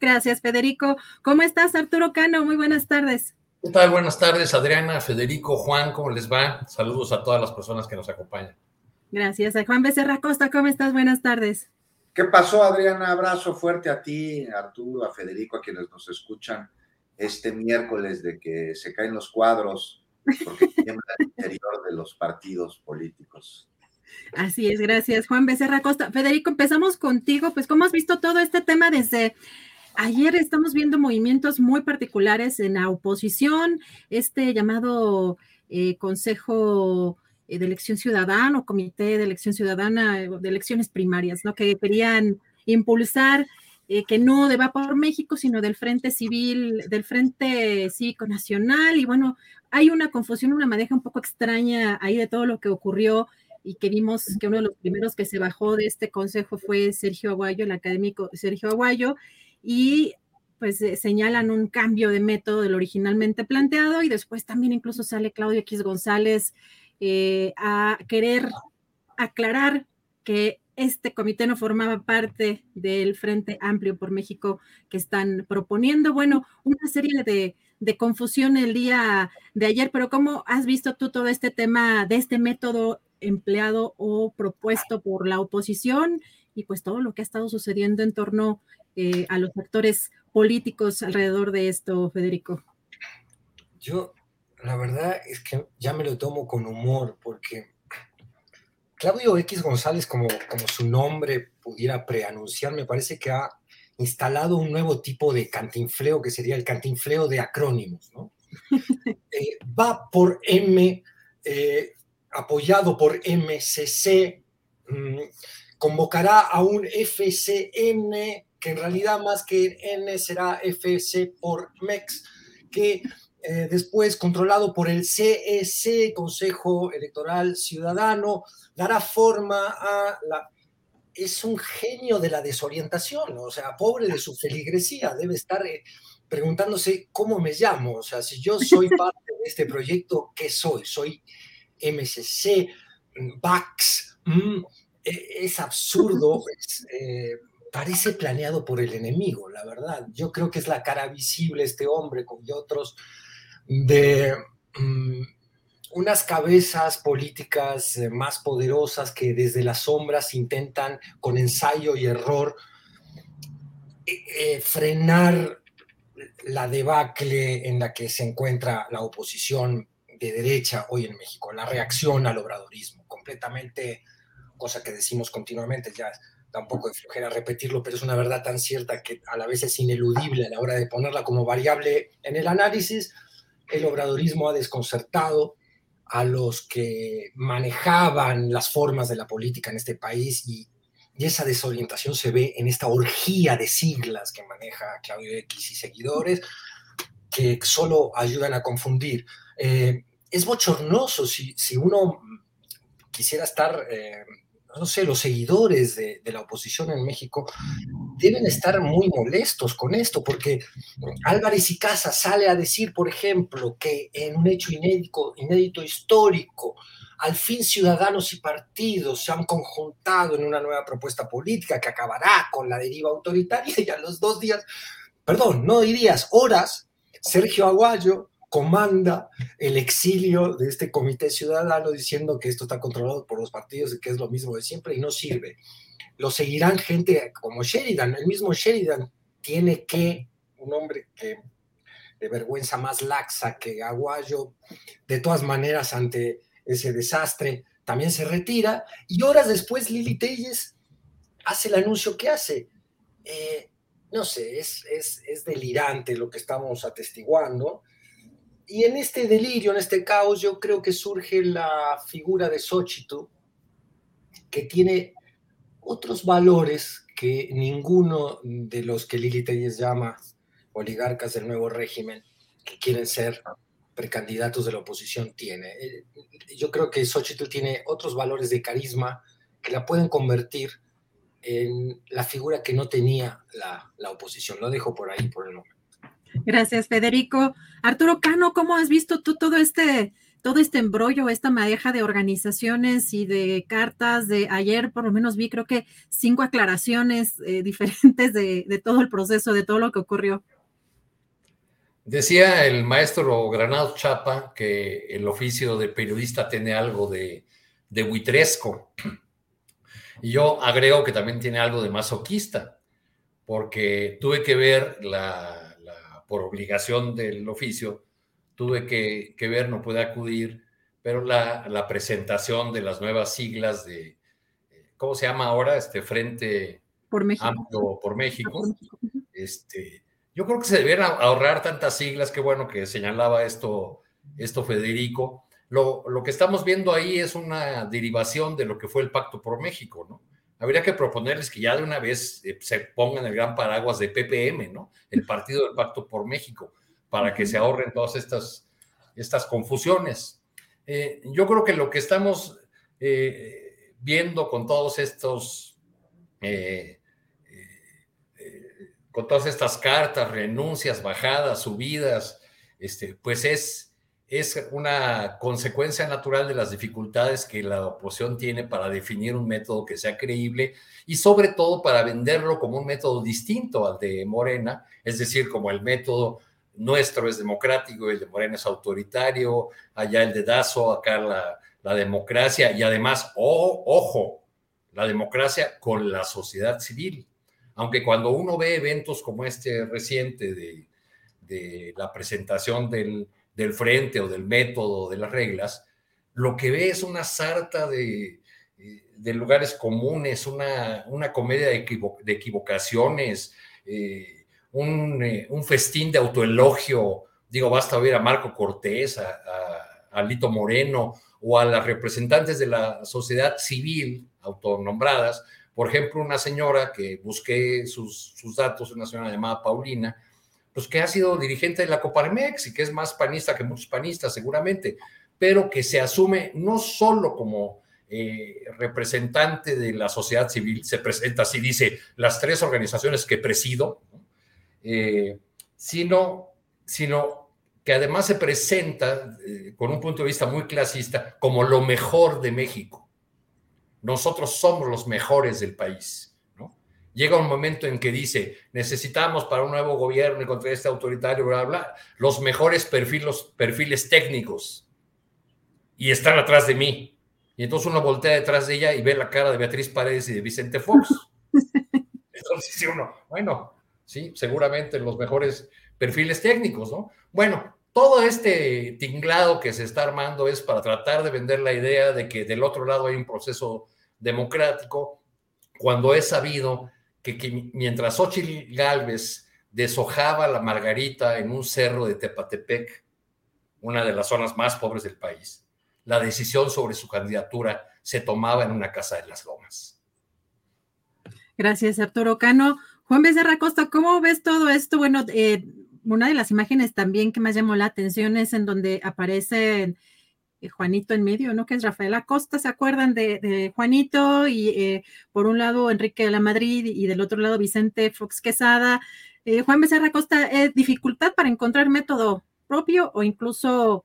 [0.00, 0.96] Gracias, Federico.
[1.22, 2.44] ¿Cómo estás, Arturo Cano?
[2.44, 3.34] Muy buenas tardes.
[3.62, 3.90] ¿Qué tal?
[3.90, 6.66] Buenas tardes, Adriana, Federico, Juan, ¿cómo les va?
[6.68, 8.54] Saludos a todas las personas que nos acompañan.
[9.10, 9.54] Gracias.
[9.66, 10.92] Juan Becerra Costa, ¿cómo estás?
[10.92, 11.70] Buenas tardes.
[12.12, 13.10] ¿Qué pasó, Adriana?
[13.10, 16.70] Abrazo fuerte a ti, a Arturo, a Federico, a quienes nos escuchan
[17.16, 20.04] este miércoles de que se caen los cuadros
[20.44, 23.68] porque tiembla el interior de los partidos políticos.
[24.36, 26.10] Así es, gracias, Juan Becerra Costa.
[26.12, 27.52] Federico, empezamos contigo.
[27.52, 29.34] Pues, ¿cómo has visto todo este tema desde
[29.94, 30.34] ayer?
[30.36, 37.16] Estamos viendo movimientos muy particulares en la oposición, este llamado eh, Consejo
[37.48, 41.54] eh, de Elección Ciudadana o Comité de Elección Ciudadana eh, de Elecciones Primarias, ¿no?
[41.54, 43.46] Que querían impulsar
[44.08, 48.96] que no de Va por México, sino del Frente Civil, del Frente Cívico Nacional.
[48.96, 49.36] Y bueno,
[49.70, 53.28] hay una confusión, una madeja un poco extraña ahí de todo lo que ocurrió
[53.62, 56.94] y que vimos que uno de los primeros que se bajó de este consejo fue
[56.94, 59.16] Sergio Aguayo, el académico Sergio Aguayo,
[59.64, 60.14] y
[60.58, 65.32] pues eh, señalan un cambio de método del originalmente planteado y después también incluso sale
[65.32, 66.54] Claudio X González
[67.00, 68.48] eh, a querer
[69.16, 69.86] aclarar
[70.22, 74.58] que este comité no formaba parte del Frente Amplio por México
[74.88, 76.12] que están proponiendo.
[76.12, 81.10] Bueno, una serie de, de confusión el día de ayer, pero ¿cómo has visto tú
[81.10, 86.20] todo este tema de este método empleado o propuesto por la oposición
[86.54, 88.60] y pues todo lo que ha estado sucediendo en torno
[88.96, 92.62] eh, a los actores políticos alrededor de esto, Federico.
[93.80, 94.14] Yo,
[94.62, 97.74] la verdad es que ya me lo tomo con humor porque
[98.96, 103.50] Claudio X González, como, como su nombre pudiera preanunciar, me parece que ha
[103.98, 108.32] instalado un nuevo tipo de cantinfleo que sería el cantinfleo de acrónimos, ¿no?
[109.36, 111.02] Eh, va por M,
[111.44, 111.92] eh,
[112.30, 114.44] apoyado por MCC,
[114.88, 115.18] mm,
[115.76, 122.24] convocará a un FCN, que en realidad más que N será FC por MEX,
[122.72, 123.02] que
[123.42, 128.44] eh, después controlado por el CEC, Consejo Electoral Ciudadano,
[128.74, 130.48] dará forma a la...
[131.12, 135.82] Es un genio de la desorientación, o sea, pobre de su feligresía, debe estar eh,
[136.26, 140.86] preguntándose cómo me llamo, o sea, si yo soy parte de este proyecto, ¿qué soy?
[140.86, 141.22] Soy
[141.82, 142.66] MSC,
[143.42, 144.64] VAX, mm,
[145.04, 146.42] e, es absurdo,
[146.98, 147.34] eh,
[147.74, 150.06] parece planeado por el enemigo, la verdad.
[150.12, 152.94] Yo creo que es la cara visible este hombre y otros
[153.66, 154.32] de
[154.78, 155.22] mm,
[155.90, 162.54] unas cabezas políticas eh, más poderosas que desde las sombras intentan con ensayo y error
[164.06, 165.58] eh, frenar
[166.44, 171.66] la debacle en la que se encuentra la oposición de derecha hoy en México, la
[171.66, 174.04] reacción al obradorismo, completamente,
[174.56, 176.12] cosa que decimos continuamente, ya
[176.54, 180.46] da un repetirlo, pero es una verdad tan cierta que a la vez es ineludible
[180.46, 183.12] a la hora de ponerla como variable en el análisis.
[183.70, 185.56] El obradorismo ha desconcertado
[186.06, 190.68] a los que manejaban las formas de la política en este país y,
[191.16, 195.74] y esa desorientación se ve en esta orgía de siglas que maneja Claudio X y
[195.74, 196.40] seguidores,
[197.30, 199.26] que solo ayudan a confundir.
[199.58, 202.20] Eh, es bochornoso si, si, uno
[203.10, 204.24] quisiera estar, eh,
[204.78, 207.50] no sé, los seguidores de, la oposición en México
[208.18, 210.60] deben estar muy molestos con esto, porque
[211.24, 216.74] Álvarez y Casa sale a decir, por ejemplo, que en un hecho inédito, inédito histórico,
[217.18, 222.48] al fin ciudadanos y partidos se han conjuntado en una nueva propuesta política que acabará
[222.50, 224.64] con la deriva autoritaria y a los dos días,
[225.24, 226.88] perdón, no días, horas,
[227.20, 233.40] Sergio Aguayo comanda el exilio de este comité ciudadano diciendo que esto está controlado por
[233.40, 235.56] los partidos y que es lo mismo de siempre y no sirve.
[236.18, 239.10] Lo seguirán gente como Sheridan, el mismo Sheridan
[239.40, 240.28] tiene que,
[240.58, 241.38] un hombre que
[242.20, 244.54] de vergüenza más laxa que Aguayo,
[245.08, 250.76] de todas maneras ante ese desastre, también se retira y horas después Lili Telles
[251.44, 252.68] hace el anuncio que hace.
[253.24, 253.68] Eh,
[254.12, 257.82] no sé, es, es, delirante lo que estamos atestiguando.
[258.66, 263.26] Y en este delirio, en este caos, yo creo que surge la figura de Xochitl,
[264.50, 265.14] que tiene
[265.80, 270.16] otros valores que ninguno de los que Lili Telles llama
[270.72, 272.22] oligarcas del nuevo régimen,
[272.64, 273.42] que quieren ser
[273.94, 275.72] precandidatos de la oposición, tiene.
[275.80, 276.04] Eh,
[276.56, 279.22] yo creo que Xochitl tiene otros valores de carisma
[279.62, 280.70] que la pueden convertir
[281.42, 284.58] en la figura que no tenía la, la oposición.
[284.60, 285.73] Lo dejo por ahí por el momento.
[286.44, 287.54] Gracias, Federico.
[287.82, 290.12] Arturo Cano, ¿cómo has visto tú todo este,
[290.44, 295.36] todo este embrollo, esta madeja de organizaciones y de cartas de ayer, por lo menos
[295.36, 300.00] vi creo que cinco aclaraciones eh, diferentes de, todo el proceso, de todo lo que
[300.00, 300.42] ocurrió.
[302.04, 307.46] Decía el maestro Granado Chapa que el oficio de periodista tiene algo de,
[307.88, 308.92] de buitresco.
[310.20, 312.78] Y yo agrego que también tiene algo de masoquista,
[313.46, 315.63] porque tuve que ver la,
[316.34, 318.02] por obligación del oficio,
[318.56, 320.64] tuve que, ver, no pude acudir,
[321.00, 324.18] pero la, presentación de las nuevas siglas de,
[324.96, 325.76] ¿cómo se llama ahora?
[325.76, 328.00] Este Frente por México.
[328.02, 328.64] por México.
[329.32, 330.02] Este,
[330.34, 334.02] yo creo que se debieran ahorrar tantas siglas, qué bueno que señalaba esto,
[334.36, 335.44] esto Federico.
[335.68, 339.40] Lo, lo, que estamos viendo ahí es una derivación de lo que fue el Pacto
[339.40, 340.20] por México, ¿no?
[340.64, 344.08] Habría que proponerles que ya de una vez eh, se pongan el gran paraguas de
[344.08, 344.90] PPM, ¿no?
[345.10, 346.72] El Partido del Pacto por México,
[347.10, 348.66] para que se ahorren todas estas,
[349.14, 350.42] estas confusiones.
[350.86, 352.58] Eh, yo creo que lo que estamos
[352.98, 355.70] eh, viendo con todos estos
[359.10, 362.42] con todas estas cartas, renuncias, bajadas, subidas,
[362.78, 363.83] este, pues es,
[364.38, 369.84] es una consecuencia natural de las dificultades que la oposición tiene para definir un método
[369.84, 370.74] que sea creíble
[371.06, 375.70] y sobre todo para venderlo como un método distinto al de Morena, es decir, como
[375.70, 376.40] el método
[376.76, 381.94] nuestro es democrático, el de Morena es autoritario, allá el de Dazo, acá la, la
[381.94, 384.42] democracia y además, oh, ojo,
[384.94, 387.26] la democracia con la sociedad civil.
[387.74, 390.86] Aunque cuando uno ve eventos como este reciente de,
[391.96, 393.28] la presentación del,
[393.72, 395.84] frente o del método de las reglas,
[396.34, 398.40] lo que ve es una sarta de,
[399.32, 401.86] lugares comunes, una, comedia de,
[402.26, 403.54] equivocaciones,
[403.84, 407.24] eh, un, festín de autoelogio.
[407.48, 409.40] Digo, basta ver a Marco Cortés, a,
[410.10, 416.38] a, Lito Moreno o a las representantes de la sociedad civil autonombradas, por ejemplo, una
[416.38, 420.16] señora que busqué sus, datos, una señora llamada Paulina,
[420.74, 423.86] pues que ha sido dirigente de la Coparmex y que es más panista que muchos
[423.86, 424.98] panistas seguramente,
[425.38, 427.80] pero que se asume no solo como
[428.10, 434.02] eh, representante de la sociedad civil, se presenta así, dice, las tres organizaciones que presido,
[434.82, 435.38] eh,
[435.74, 436.50] sino,
[436.84, 437.48] sino
[437.82, 442.42] que además se presenta eh, con un punto de vista muy clasista como lo mejor
[442.42, 443.04] de México
[444.04, 446.33] nosotros somos los mejores del país.
[447.14, 451.46] Llega un momento en que dice, necesitamos para un nuevo gobierno y contra este autoritario,
[451.46, 454.88] bla, bla, los mejores perfiles, perfiles técnicos.
[455.96, 457.16] Y están atrás de mí.
[457.56, 460.34] Y entonces uno voltea detrás de ella y ve la cara de Beatriz Paredes y
[460.34, 461.08] de Vicente Fox.
[462.32, 467.12] Entonces dice uno, bueno, sí, seguramente los mejores perfiles técnicos, ¿no?
[467.30, 472.10] Bueno, todo este tinglado que se está armando es para tratar de vender la idea
[472.10, 473.86] de que del otro lado hay un proceso
[474.18, 475.22] democrático,
[475.78, 476.90] cuando es sabido
[477.24, 483.02] que, mientras Xochitl Galvez deshojaba la margarita en un cerro de Tepatepec,
[483.80, 485.66] una de las zonas más pobres del país,
[486.04, 490.02] la decisión sobre su candidatura se tomaba en una casa de las lomas.
[491.56, 492.78] Gracias, Arturo Cano.
[493.04, 494.98] Juan Becerra Costa, ¿cómo ves todo esto?
[494.98, 495.64] Bueno, eh,
[496.04, 499.94] una de las imágenes también que más llamó la atención es en donde aparece eh,
[500.68, 501.66] Juanito en medio, ¿no?
[501.66, 504.48] Que es Rafael Acosta, ¿se acuerdan de, Juanito?
[504.48, 508.40] Y eh, por un lado Enrique de la Madrid y del otro lado Vicente Fox
[508.40, 509.00] Quesada.
[509.44, 514.04] Eh, Juan Becerra Acosta, ¿es dificultad para encontrar método propio o incluso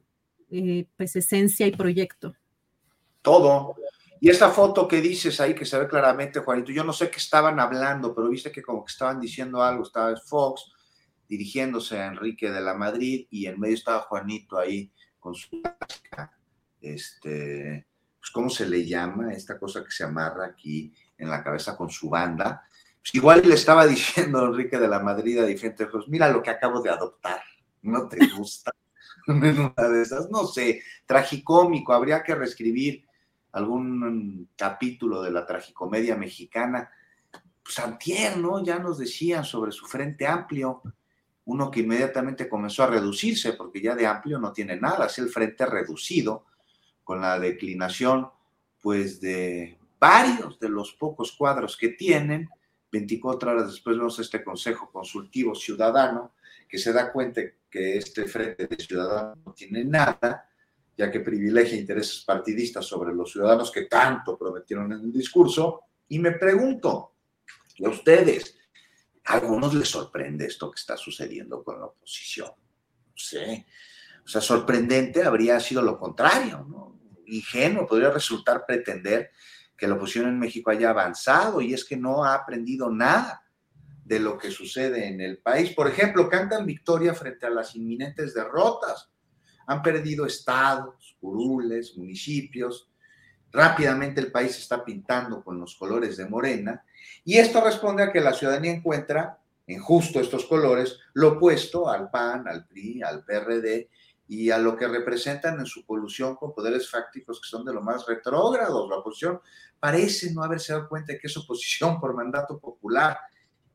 [0.97, 2.35] pues esencia y proyecto?
[3.21, 3.75] todo.
[4.21, 7.17] Y esa foto que dices ahí, que se ve claramente, Juanito, yo no sé qué
[7.17, 10.71] estaban hablando, pero viste que como que estaban diciendo algo, estaba Fox
[11.27, 15.61] dirigiéndose a Enrique de la Madrid y en medio estaba Juanito ahí con su
[16.81, 17.87] este,
[18.19, 19.33] pues ¿cómo se le llama?
[19.33, 22.63] Esta cosa que se amarra aquí en la cabeza con su banda.
[23.01, 26.49] Pues igual le estaba diciendo Enrique de la Madrid a diferentes pues mira lo que
[26.49, 27.41] acabo de adoptar,
[27.81, 28.71] ¿no te gusta?
[29.27, 33.05] una de esas, no sé, tragicómico, habría que reescribir
[33.51, 36.89] algún capítulo de la tragicomedia mexicana.
[37.63, 38.63] Pues Antier, ¿no?
[38.63, 40.81] Ya nos decían sobre su frente amplio,
[41.45, 45.29] uno que inmediatamente comenzó a reducirse, porque ya de amplio no tiene nada, es el
[45.29, 46.45] frente reducido,
[47.09, 48.29] con la declinación,
[48.83, 52.47] pues, de varios de los pocos cuadros que tienen.
[52.91, 56.35] 24 horas después vemos este Consejo Consultivo Ciudadano,
[56.67, 60.47] que se da cuenta que este Frente de Ciudadanos no tiene nada,
[60.95, 65.85] ya que privilegia intereses partidistas sobre los ciudadanos que tanto prometieron en el discurso.
[66.09, 67.15] Y me pregunto,
[67.83, 68.55] a ustedes,
[69.25, 72.49] ¿a algunos les sorprende esto que está sucediendo con la oposición?
[72.49, 73.65] No sé.
[74.23, 76.88] O sea, sorprendente habría sido lo contrario, ¿no?
[77.29, 79.31] Ingenuo podría resultar pretender
[79.77, 83.43] que la oposición en México haya avanzado y es que no ha aprendido nada
[84.03, 85.73] de lo que sucede en el país.
[85.73, 89.09] Por ejemplo, cantan victoria frente a las inminentes derrotas.
[89.67, 92.91] Han perdido estados, curules, municipios.
[93.51, 96.83] Rápidamente el país está pintando con los colores de Morena.
[97.23, 102.09] Y esto responde a que la ciudadanía encuentra en justo estos colores lo opuesto al
[102.09, 103.89] PAN, al PRI, al PRD
[104.29, 107.81] y a lo que representan en su colusión con poderes fácticos que son de lo
[107.81, 108.87] más retrógrados.
[108.87, 109.41] La oposición
[109.79, 113.17] parece no haberse dado cuenta de que es oposición por mandato popular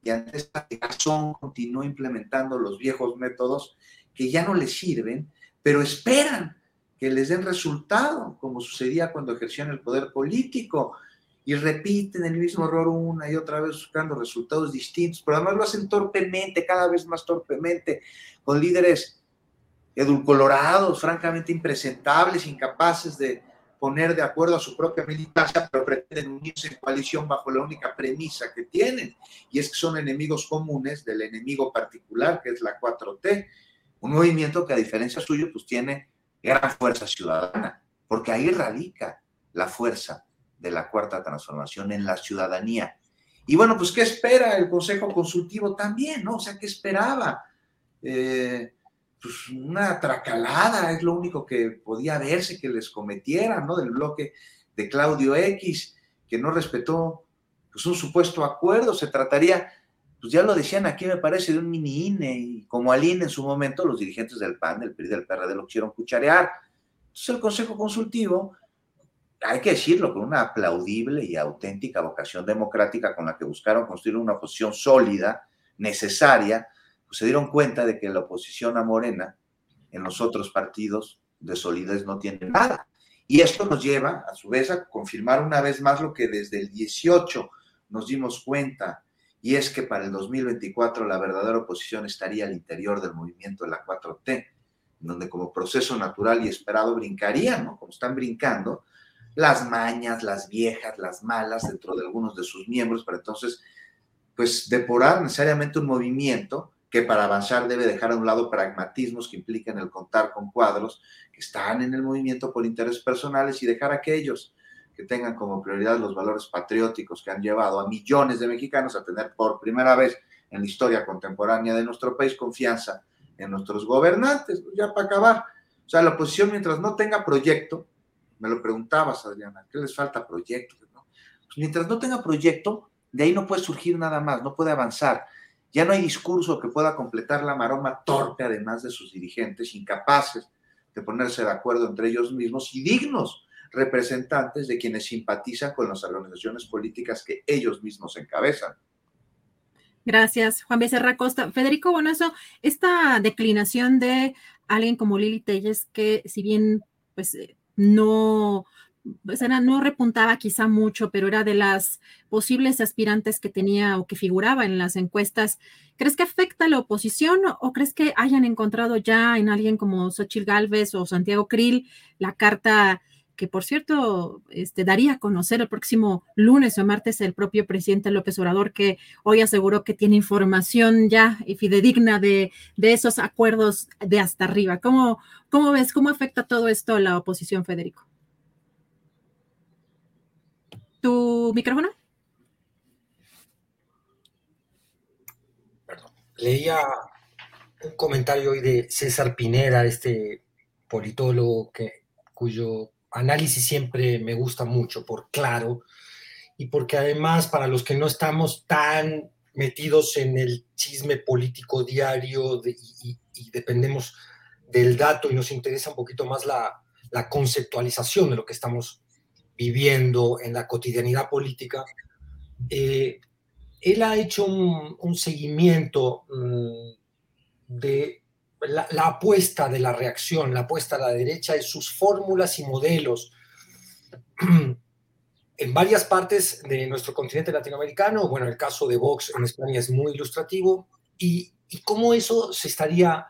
[0.00, 3.76] y ante esta razón continúa implementando los viejos métodos
[4.14, 5.28] que ya no les sirven,
[5.61, 6.56] pero esperan
[7.00, 10.96] que les den resultado, como sucedía cuando ejercían el poder político,
[11.44, 15.62] y repiten el mismo error una y otra vez buscando resultados distintos, pero además lo
[15.64, 18.02] hacen torpemente, cada vez más torpemente,
[18.42, 19.23] con líderes
[19.94, 23.42] edulcolorados, francamente impresentables, incapaces de
[23.78, 27.94] poner de acuerdo a su propia militancia, pero pretenden unirse en coalición bajo la única
[27.94, 29.14] premisa que tienen,
[29.50, 33.46] y es que son enemigos comunes del enemigo particular, que es la 4T,
[34.00, 36.08] un movimiento que a diferencia suyo, pues tiene
[36.42, 39.22] gran fuerza ciudadana, porque ahí radica
[39.52, 40.24] la fuerza
[40.58, 42.96] de la cuarta transformación en la ciudadanía.
[43.46, 46.36] Y bueno, pues ¿qué espera el Consejo Consultivo también, no?
[46.36, 47.44] O sea, ¿qué esperaba?
[48.02, 48.73] Eh,
[49.24, 53.74] pues una tracalada, es lo único que podía verse que les cometieran, ¿no?
[53.74, 54.34] Del bloque
[54.76, 55.96] de Claudio X,
[56.28, 57.24] que no respetó
[57.72, 59.72] pues un supuesto acuerdo, se trataría,
[60.20, 63.24] pues ya lo decían aquí, me parece, de un mini INE, y como al INE
[63.24, 66.50] en su momento, los dirigentes del PAN, del PRI, del PRD lo quisieron cucharear.
[67.04, 68.58] Entonces el Consejo Consultivo,
[69.40, 74.18] hay que decirlo, con una aplaudible y auténtica vocación democrática con la que buscaron construir
[74.18, 76.68] una posición sólida, necesaria,
[77.14, 79.37] pues, se dieron cuenta de que la oposición a Morena
[79.92, 82.88] en los otros partidos de solidez no tiene nada.
[83.28, 86.59] Y esto nos lleva, a su vez, a confirmar una vez más lo que desde
[86.59, 87.49] el 18
[87.90, 89.04] nos dimos cuenta,
[89.40, 93.71] y es que para el 2024 la verdadera oposición estaría al interior del movimiento de
[93.71, 94.47] la 4T,
[94.99, 97.76] donde como proceso natural y esperado brincarían, ¿no?
[97.76, 98.85] Como están brincando,
[99.37, 103.62] las mañas, las viejas, las malas dentro de algunos de sus miembros, para entonces,
[104.35, 109.36] pues, depurar necesariamente un movimiento que para avanzar debe dejar a un lado pragmatismos que
[109.36, 113.90] implican el contar con cuadros que están en el movimiento por intereses personales y dejar
[113.90, 114.54] a aquellos
[114.94, 119.04] que tengan como prioridad los valores patrióticos que han llevado a millones de mexicanos a
[119.04, 120.16] tener por primera vez
[120.52, 123.02] en la historia contemporánea de nuestro país confianza
[123.38, 124.62] en nuestros gobernantes.
[124.76, 125.44] Ya para acabar,
[125.84, 127.88] o sea, la oposición mientras no tenga proyecto,
[128.38, 130.76] me lo preguntabas, Adriana, ¿qué les falta proyecto?
[130.78, 135.26] Pues mientras no tenga proyecto, de ahí no puede surgir nada más, no puede avanzar.
[135.74, 140.48] Ya no hay discurso que pueda completar la maroma torpe, además de sus dirigentes, incapaces
[140.94, 146.04] de ponerse de acuerdo entre ellos mismos y dignos representantes de quienes simpatizan con las
[146.04, 148.74] organizaciones políticas que ellos mismos encabezan.
[150.04, 151.50] Gracias, Juan Becerra Costa.
[151.50, 154.36] Federico bueno, eso, esta declinación de
[154.68, 156.84] alguien como Lili Telles, que si bien
[157.16, 158.64] pues eh, no
[159.25, 164.16] pues no repuntaba quizá mucho, pero era de las posibles aspirantes que tenía o que
[164.16, 165.58] figuraba en las encuestas.
[165.96, 170.11] ¿Crees que afecta a la oposición o, crees que hayan encontrado ya en alguien como
[170.11, 173.02] Xochitl Galvez o Santiago Krill la carta
[173.37, 178.12] que, por cierto, este, daría a conocer el próximo lunes o martes el propio presidente
[178.12, 184.20] López Obrador, que hoy aseguró que tiene información ya fidedigna de, de esos acuerdos de
[184.20, 184.78] hasta arriba?
[184.78, 185.18] ¿Cómo,
[185.50, 188.06] ¿Cómo ves, cómo afecta todo esto a la oposición, Federico?
[191.04, 191.90] ¿Tu micrófono?
[196.38, 196.78] Leía
[197.82, 200.44] un comentario hoy de César Pineda, este
[200.88, 205.82] politólogo que, cuyo análisis siempre me gusta mucho, por claro,
[206.56, 212.62] y porque además para los que no estamos tan metidos en el chisme político diario
[212.64, 213.18] y,
[213.50, 214.14] dependemos
[214.70, 216.80] del dato y nos interesa un poquito más la,
[217.28, 219.03] conceptualización de lo que estamos
[219.56, 221.84] viviendo en la cotidianidad política,
[222.68, 223.20] eh,
[223.80, 226.92] él ha hecho un, seguimiento mm,
[227.68, 228.23] de
[228.68, 233.32] la, apuesta de la reacción, la apuesta a la derecha y sus fórmulas y modelos
[235.56, 238.28] en varias partes de nuestro continente latinoamericano.
[238.28, 241.52] Bueno, el caso de Vox en España es muy ilustrativo y,
[241.84, 243.26] cómo eso se estaría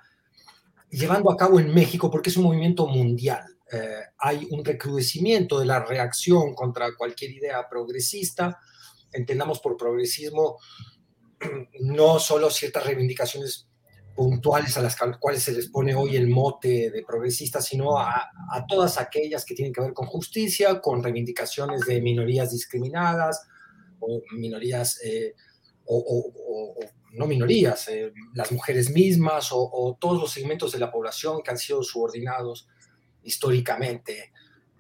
[0.91, 3.43] llevando a cabo en México, porque es un movimiento mundial.
[3.75, 8.61] Eh, hay un recrudecimiento de la reacción contra cualquier idea progresista.
[9.13, 10.59] Entendamos por progresismo
[11.81, 13.69] no solo ciertas reivindicaciones
[14.15, 18.31] puntuales a las cuales se les pone hoy el mote de progresistas, sino a,
[18.69, 23.45] todas aquellas que tienen que ver con justicia, con reivindicaciones de minorías discriminadas
[23.99, 25.35] o minorías, eh,
[25.87, 26.79] o,
[27.13, 31.59] no minorías, eh, las mujeres mismas o, todos los segmentos de la población que han
[31.59, 32.69] sido subordinados
[33.25, 34.33] históricamente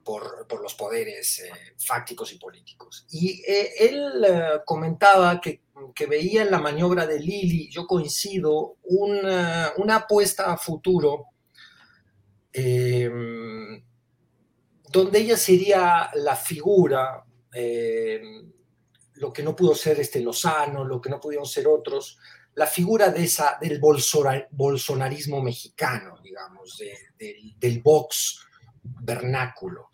[0.04, 3.06] por, los poderes eh, fácticos y políticos.
[3.10, 10.52] Y él comentaba que que veía en la maniobra de Lili, yo coincido, una, apuesta
[10.52, 11.26] a futuro
[12.52, 13.82] em,
[14.90, 18.52] donde ella sería la figura, em,
[19.14, 22.18] lo que no pudo ser este Lozano, lo que no pudieron ser otros,
[22.54, 26.80] la figura de esa, del bolsonarismo mexicano, digamos,
[27.58, 28.40] del Vox
[28.82, 29.90] vernáculo.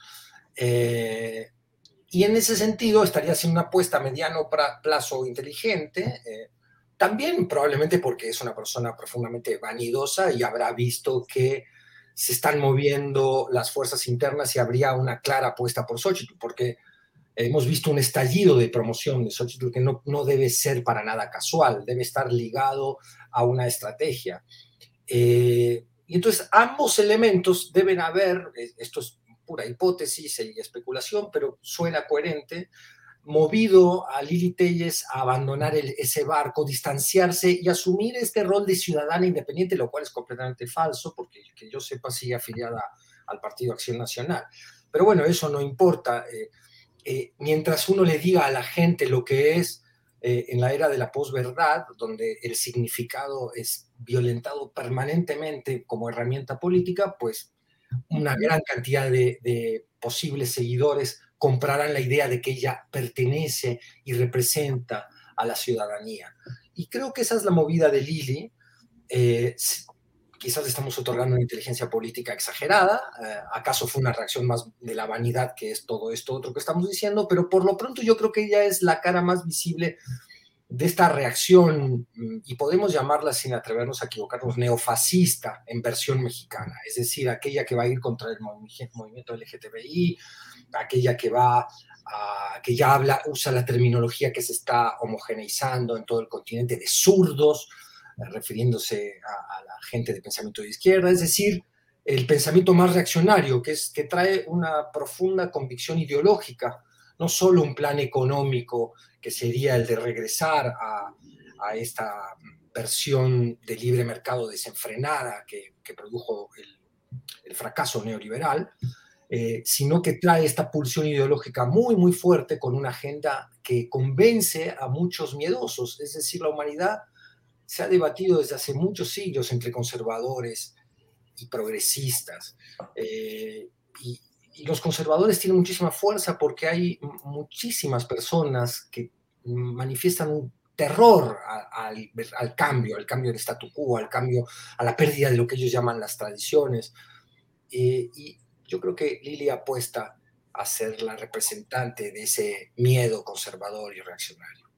[0.54, 1.50] Eh,
[2.10, 4.50] y en ese sentido estaría haciendo una apuesta a mediano
[4.82, 6.50] plazo inteligente, eh,
[6.96, 11.64] también probablemente porque es una persona profundamente vanidosa y habrá visto que
[12.12, 16.76] se están moviendo las fuerzas internas y habría una clara apuesta por Xochitl, porque
[17.46, 21.30] hemos visto un estallido de promoción de Xochitl que no, no debe ser para nada
[21.30, 22.98] casual, debe estar ligado
[23.30, 24.44] a una estrategia.
[25.06, 31.58] Eh, y entonces ambos elementos deben haber, eh, esto es pura hipótesis y especulación, pero
[31.62, 32.70] suena coherente,
[33.24, 39.26] movido a Lili Telles a abandonar ese barco, distanciarse y asumir este rol de ciudadana
[39.26, 42.82] independiente, lo cual es completamente falso, porque que yo sepa sigue afiliada
[43.26, 44.44] al Partido Acción Nacional.
[44.90, 46.24] Pero bueno, eso no importa.
[46.32, 46.50] Eh,
[47.04, 49.82] eh, mientras uno le diga a la gente lo que es
[50.20, 56.58] eh, en la era de la posverdad, donde el significado es violentado permanentemente como herramienta
[56.58, 57.52] política, pues
[58.10, 65.08] una gran cantidad de, posibles seguidores comprarán la idea de que ella pertenece y representa
[65.36, 66.34] a la ciudadanía.
[66.74, 68.52] Y creo que esa es la movida de Lili.
[69.08, 69.56] Eh,
[70.40, 75.06] quizás estamos otorgando una inteligencia política exagerada, eh, acaso fue una reacción más de la
[75.06, 78.32] vanidad que es todo esto otro que estamos diciendo, pero por lo pronto yo creo
[78.32, 79.98] que ella es la cara más visible
[80.66, 86.74] de esta reacción, mm, y podemos llamarla sin atrevernos a equivocarnos, neofascista en versión mexicana,
[86.88, 90.16] es decir, aquella que va a ir contra el movimiento LGTBI,
[90.72, 91.68] aquella que va
[92.62, 96.86] que ya habla, usa la terminología que se está homogeneizando en todo el continente de
[96.88, 97.68] zurdos,
[98.28, 101.62] refiriéndose a, la gente de pensamiento de izquierda, es decir,
[102.04, 106.82] el pensamiento más reaccionario, que, es, que trae una profunda convicción ideológica,
[107.18, 111.14] no solo un plan económico que sería el de regresar a,
[111.74, 112.10] esta
[112.74, 118.70] versión de libre mercado desenfrenada que, produjo el, fracaso neoliberal,
[119.28, 124.74] eh, sino que trae esta pulsión ideológica muy, muy fuerte con una agenda que convence
[124.78, 126.00] a muchos miedosos.
[126.00, 127.00] Es decir, la humanidad
[127.70, 130.74] se ha debatido desde hace muchos siglos entre conservadores
[131.36, 132.56] y progresistas.
[132.96, 133.70] Eh,
[134.02, 134.20] y,
[134.64, 139.12] los conservadores tienen muchísima fuerza porque hay muchísimas personas que
[139.44, 141.38] manifiestan un terror
[141.72, 142.10] al,
[142.56, 144.44] cambio, al cambio del statu quo, al cambio,
[144.76, 146.92] a la pérdida de lo que ellos llaman las tradiciones.
[147.70, 150.20] Eh, y yo creo que Lili apuesta
[150.52, 154.69] a ser la representante de ese miedo conservador y reaccionario.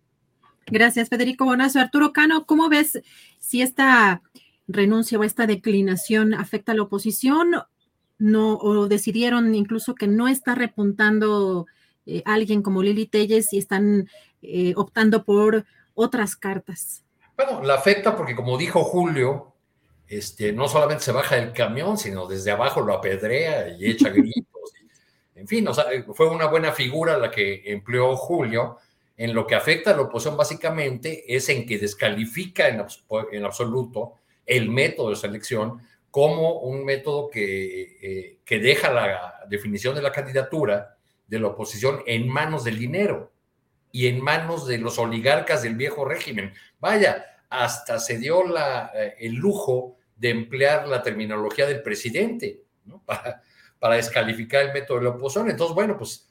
[0.73, 1.81] Gracias, Federico Bonazo.
[1.81, 3.03] Arturo Cano, ¿cómo ves
[3.39, 4.23] si esta
[4.67, 7.51] renuncia o esta declinación afecta a la oposición
[8.19, 11.67] no, o decidieron incluso que no está repuntando
[12.07, 14.09] eh, alguien como Lili Telles y están
[14.41, 17.05] eh, optando por otras cartas.
[17.37, 19.53] Bueno, la afecta porque como dijo Julio,
[20.09, 24.73] este, no solamente se baja del camión, sino desde abajo lo apedrea y echa gritos.
[25.35, 28.79] en fin, o sea, fue una buena figura la que empleó Julio.
[29.17, 34.15] En lo que afecta a la oposición básicamente es en que descalifica en, absoluto
[34.47, 40.13] el método de selección como un método que, eh, que deja la definición de la
[40.13, 40.97] candidatura
[41.27, 43.33] de la oposición en manos del dinero
[43.91, 46.53] y en manos de los oligarcas del viejo régimen.
[46.81, 52.63] Vaya, hasta se dio eh, el lujo de emplear la terminología del presidente
[53.05, 53.43] para,
[53.79, 55.51] para, descalificar el método de la oposición.
[55.51, 56.29] Entonces, bueno, pues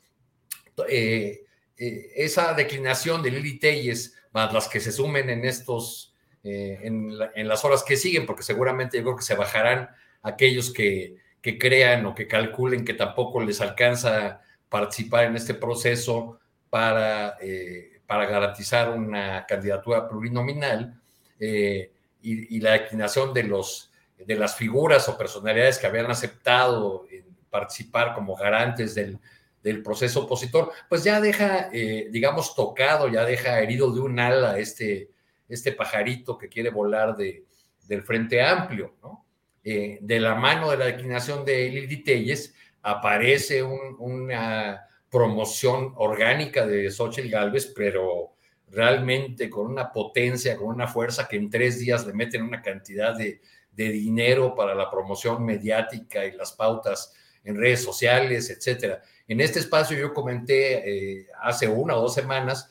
[0.89, 1.45] eh,
[1.81, 6.11] esa declinación de Lili Telles, más las que se sumen en estos
[6.43, 9.89] eh, en, las horas que siguen, porque seguramente yo creo que se bajarán
[10.23, 16.39] aquellos que, crean o que calculen que tampoco les alcanza participar en este proceso
[16.69, 20.99] para, eh, para garantizar una candidatura plurinominal
[21.39, 21.91] eh,
[22.23, 27.07] y, la declinación de, los, de las figuras o personalidades que habían aceptado
[27.49, 29.19] participar como garantes del,
[29.63, 35.11] del proceso opositor, pues ya deja, digamos, tocado, ya deja herido de un ala este,
[35.47, 37.45] este pajarito que quiere volar de,
[37.87, 39.25] del Frente Amplio, ¿no?
[39.63, 46.89] Eh, de la mano de la declinación de Lili Telles aparece una promoción orgánica de
[46.89, 48.33] Xochitl Galvez, pero
[48.69, 53.15] realmente con una potencia, con una fuerza que en tres días le meten una cantidad
[53.15, 53.41] de,
[53.73, 59.01] dinero para la promoción mediática y las pautas en redes sociales, etcétera.
[59.31, 62.69] En este espacio yo comenté eh, hace una o dos semanas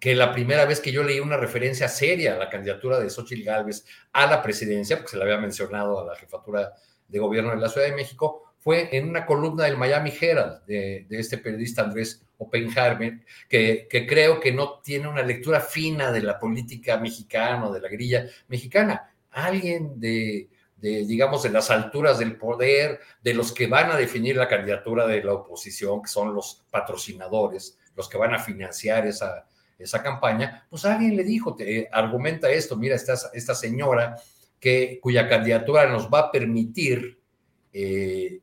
[0.00, 3.44] que la primera vez que yo leí una referencia seria a la candidatura de Xochitl
[3.44, 6.72] Gálvez a la presidencia, porque se le había mencionado a la jefatura
[7.06, 11.06] de gobierno de la Ciudad de México, fue en una columna del Miami Herald de,
[11.10, 16.38] este periodista Andrés Oppenheimer, que, que, creo que no tiene una lectura fina de la
[16.38, 19.12] política mexicana o de la grilla mexicana.
[19.32, 20.48] Alguien de,
[20.80, 25.06] de, digamos, de las alturas del poder, de los que van a definir la candidatura
[25.06, 29.46] de la oposición, que son los patrocinadores, los que van a financiar esa,
[29.78, 34.16] esa campaña, pues alguien le dijo, te, argumenta esto, mira, esta, esta señora
[34.58, 37.20] que, cuya candidatura nos va a permitir
[37.72, 38.40] eh,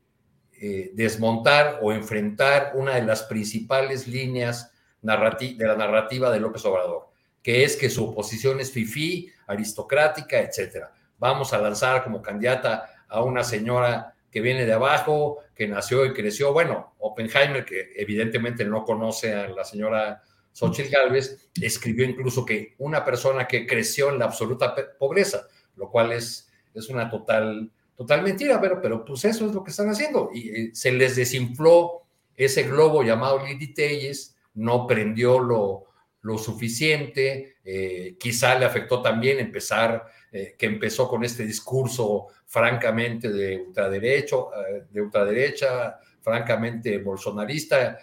[0.62, 4.72] eh, desmontar o enfrentar una de las principales líneas
[5.02, 7.10] de la narrativa de López Obrador,
[7.44, 10.92] que es que su oposición es fifí, aristocrática, etcétera.
[11.18, 16.14] Vamos a lanzar como candidata a una señora que viene de abajo, que nació y
[16.14, 16.52] creció.
[16.52, 20.22] Bueno, Oppenheimer, que evidentemente no conoce a la señora
[20.56, 26.14] Xochitl Gálvez escribió incluso que una persona que creció en la absoluta pobreza, lo cual
[26.14, 30.30] es, es una total, total mentira, pero, pero pues eso es lo que están haciendo.
[30.34, 32.04] Y eh, se les desinfló
[32.36, 35.88] ese globo llamado Lili Telles, no prendió lo,
[36.26, 43.30] lo suficiente, eh, quizá le afectó también empezar, eh, que empezó con este discurso francamente
[43.30, 44.50] de ultraderecho,
[44.90, 48.00] de ultraderecha, francamente bolsonarista,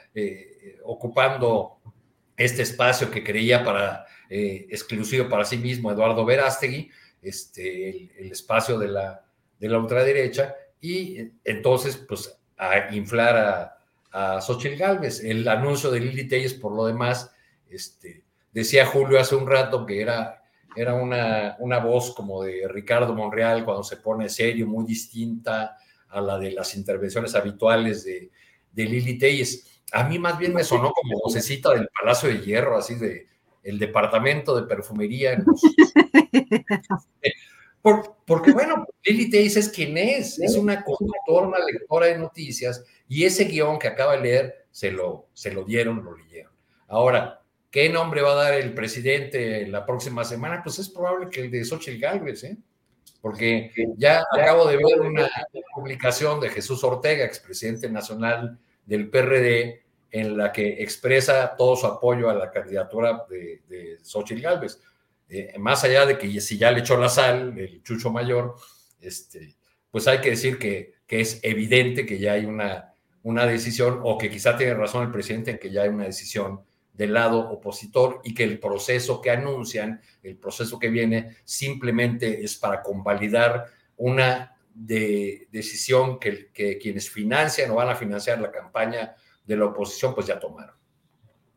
[0.85, 1.81] ocupando
[2.37, 8.79] este espacio que creía para eh, exclusivo para sí mismo Eduardo Verástegui, este, el, espacio
[8.79, 9.25] de la,
[9.59, 13.79] de la ultraderecha, y entonces, pues, a inflar a,
[14.13, 15.25] a Xochitl Galvez.
[15.25, 17.32] El anuncio de Lili Telles, por lo demás,
[17.75, 20.43] este, decía Julio hace un rato que era,
[20.77, 25.77] era una, una voz como de Ricardo Monreal cuando se pone serio, muy distinta
[26.09, 28.31] a la de las intervenciones habituales de,
[28.73, 32.79] de Lili Telles a mí más bien me sonó como vocecita del Palacio de Hierro,
[32.79, 33.29] así de
[33.63, 35.45] el departamento de perfumería.
[38.27, 43.25] porque bueno, Lili te dices quién es, es una conductora, una lectora de noticias, y
[43.25, 46.53] ese guion que acaba de leer se lo, se lo dieron, lo leyeron.
[46.89, 47.42] Ahora,
[47.73, 50.63] ¿qué nombre va a dar el presidente la próxima semana?
[50.63, 52.57] Pues es probable que el de Xochitl Galvez, ¿eh?
[53.21, 55.29] porque ya acabo de ver una
[55.75, 62.29] publicación de Jesús Ortega, expresidente nacional del PRD, en la que expresa todo su apoyo
[62.29, 64.79] a la candidatura de, de Xochitl Gálvez.
[65.29, 68.57] Eh, más allá de que si ya le echó la sal, el chucho mayor,
[69.01, 69.57] este,
[69.91, 74.19] pues hay que decir que, que es evidente que ya hay una, una decisión, o
[74.19, 76.61] que quizá tiene razón el presidente en que ya hay una decisión
[76.93, 82.57] del lado opositor y que el proceso que anuncian, el proceso que viene, simplemente es
[82.57, 89.15] para convalidar una de, decisión que, que quienes financian o van a financiar la campaña
[89.45, 90.75] de la oposición, pues ya tomaron.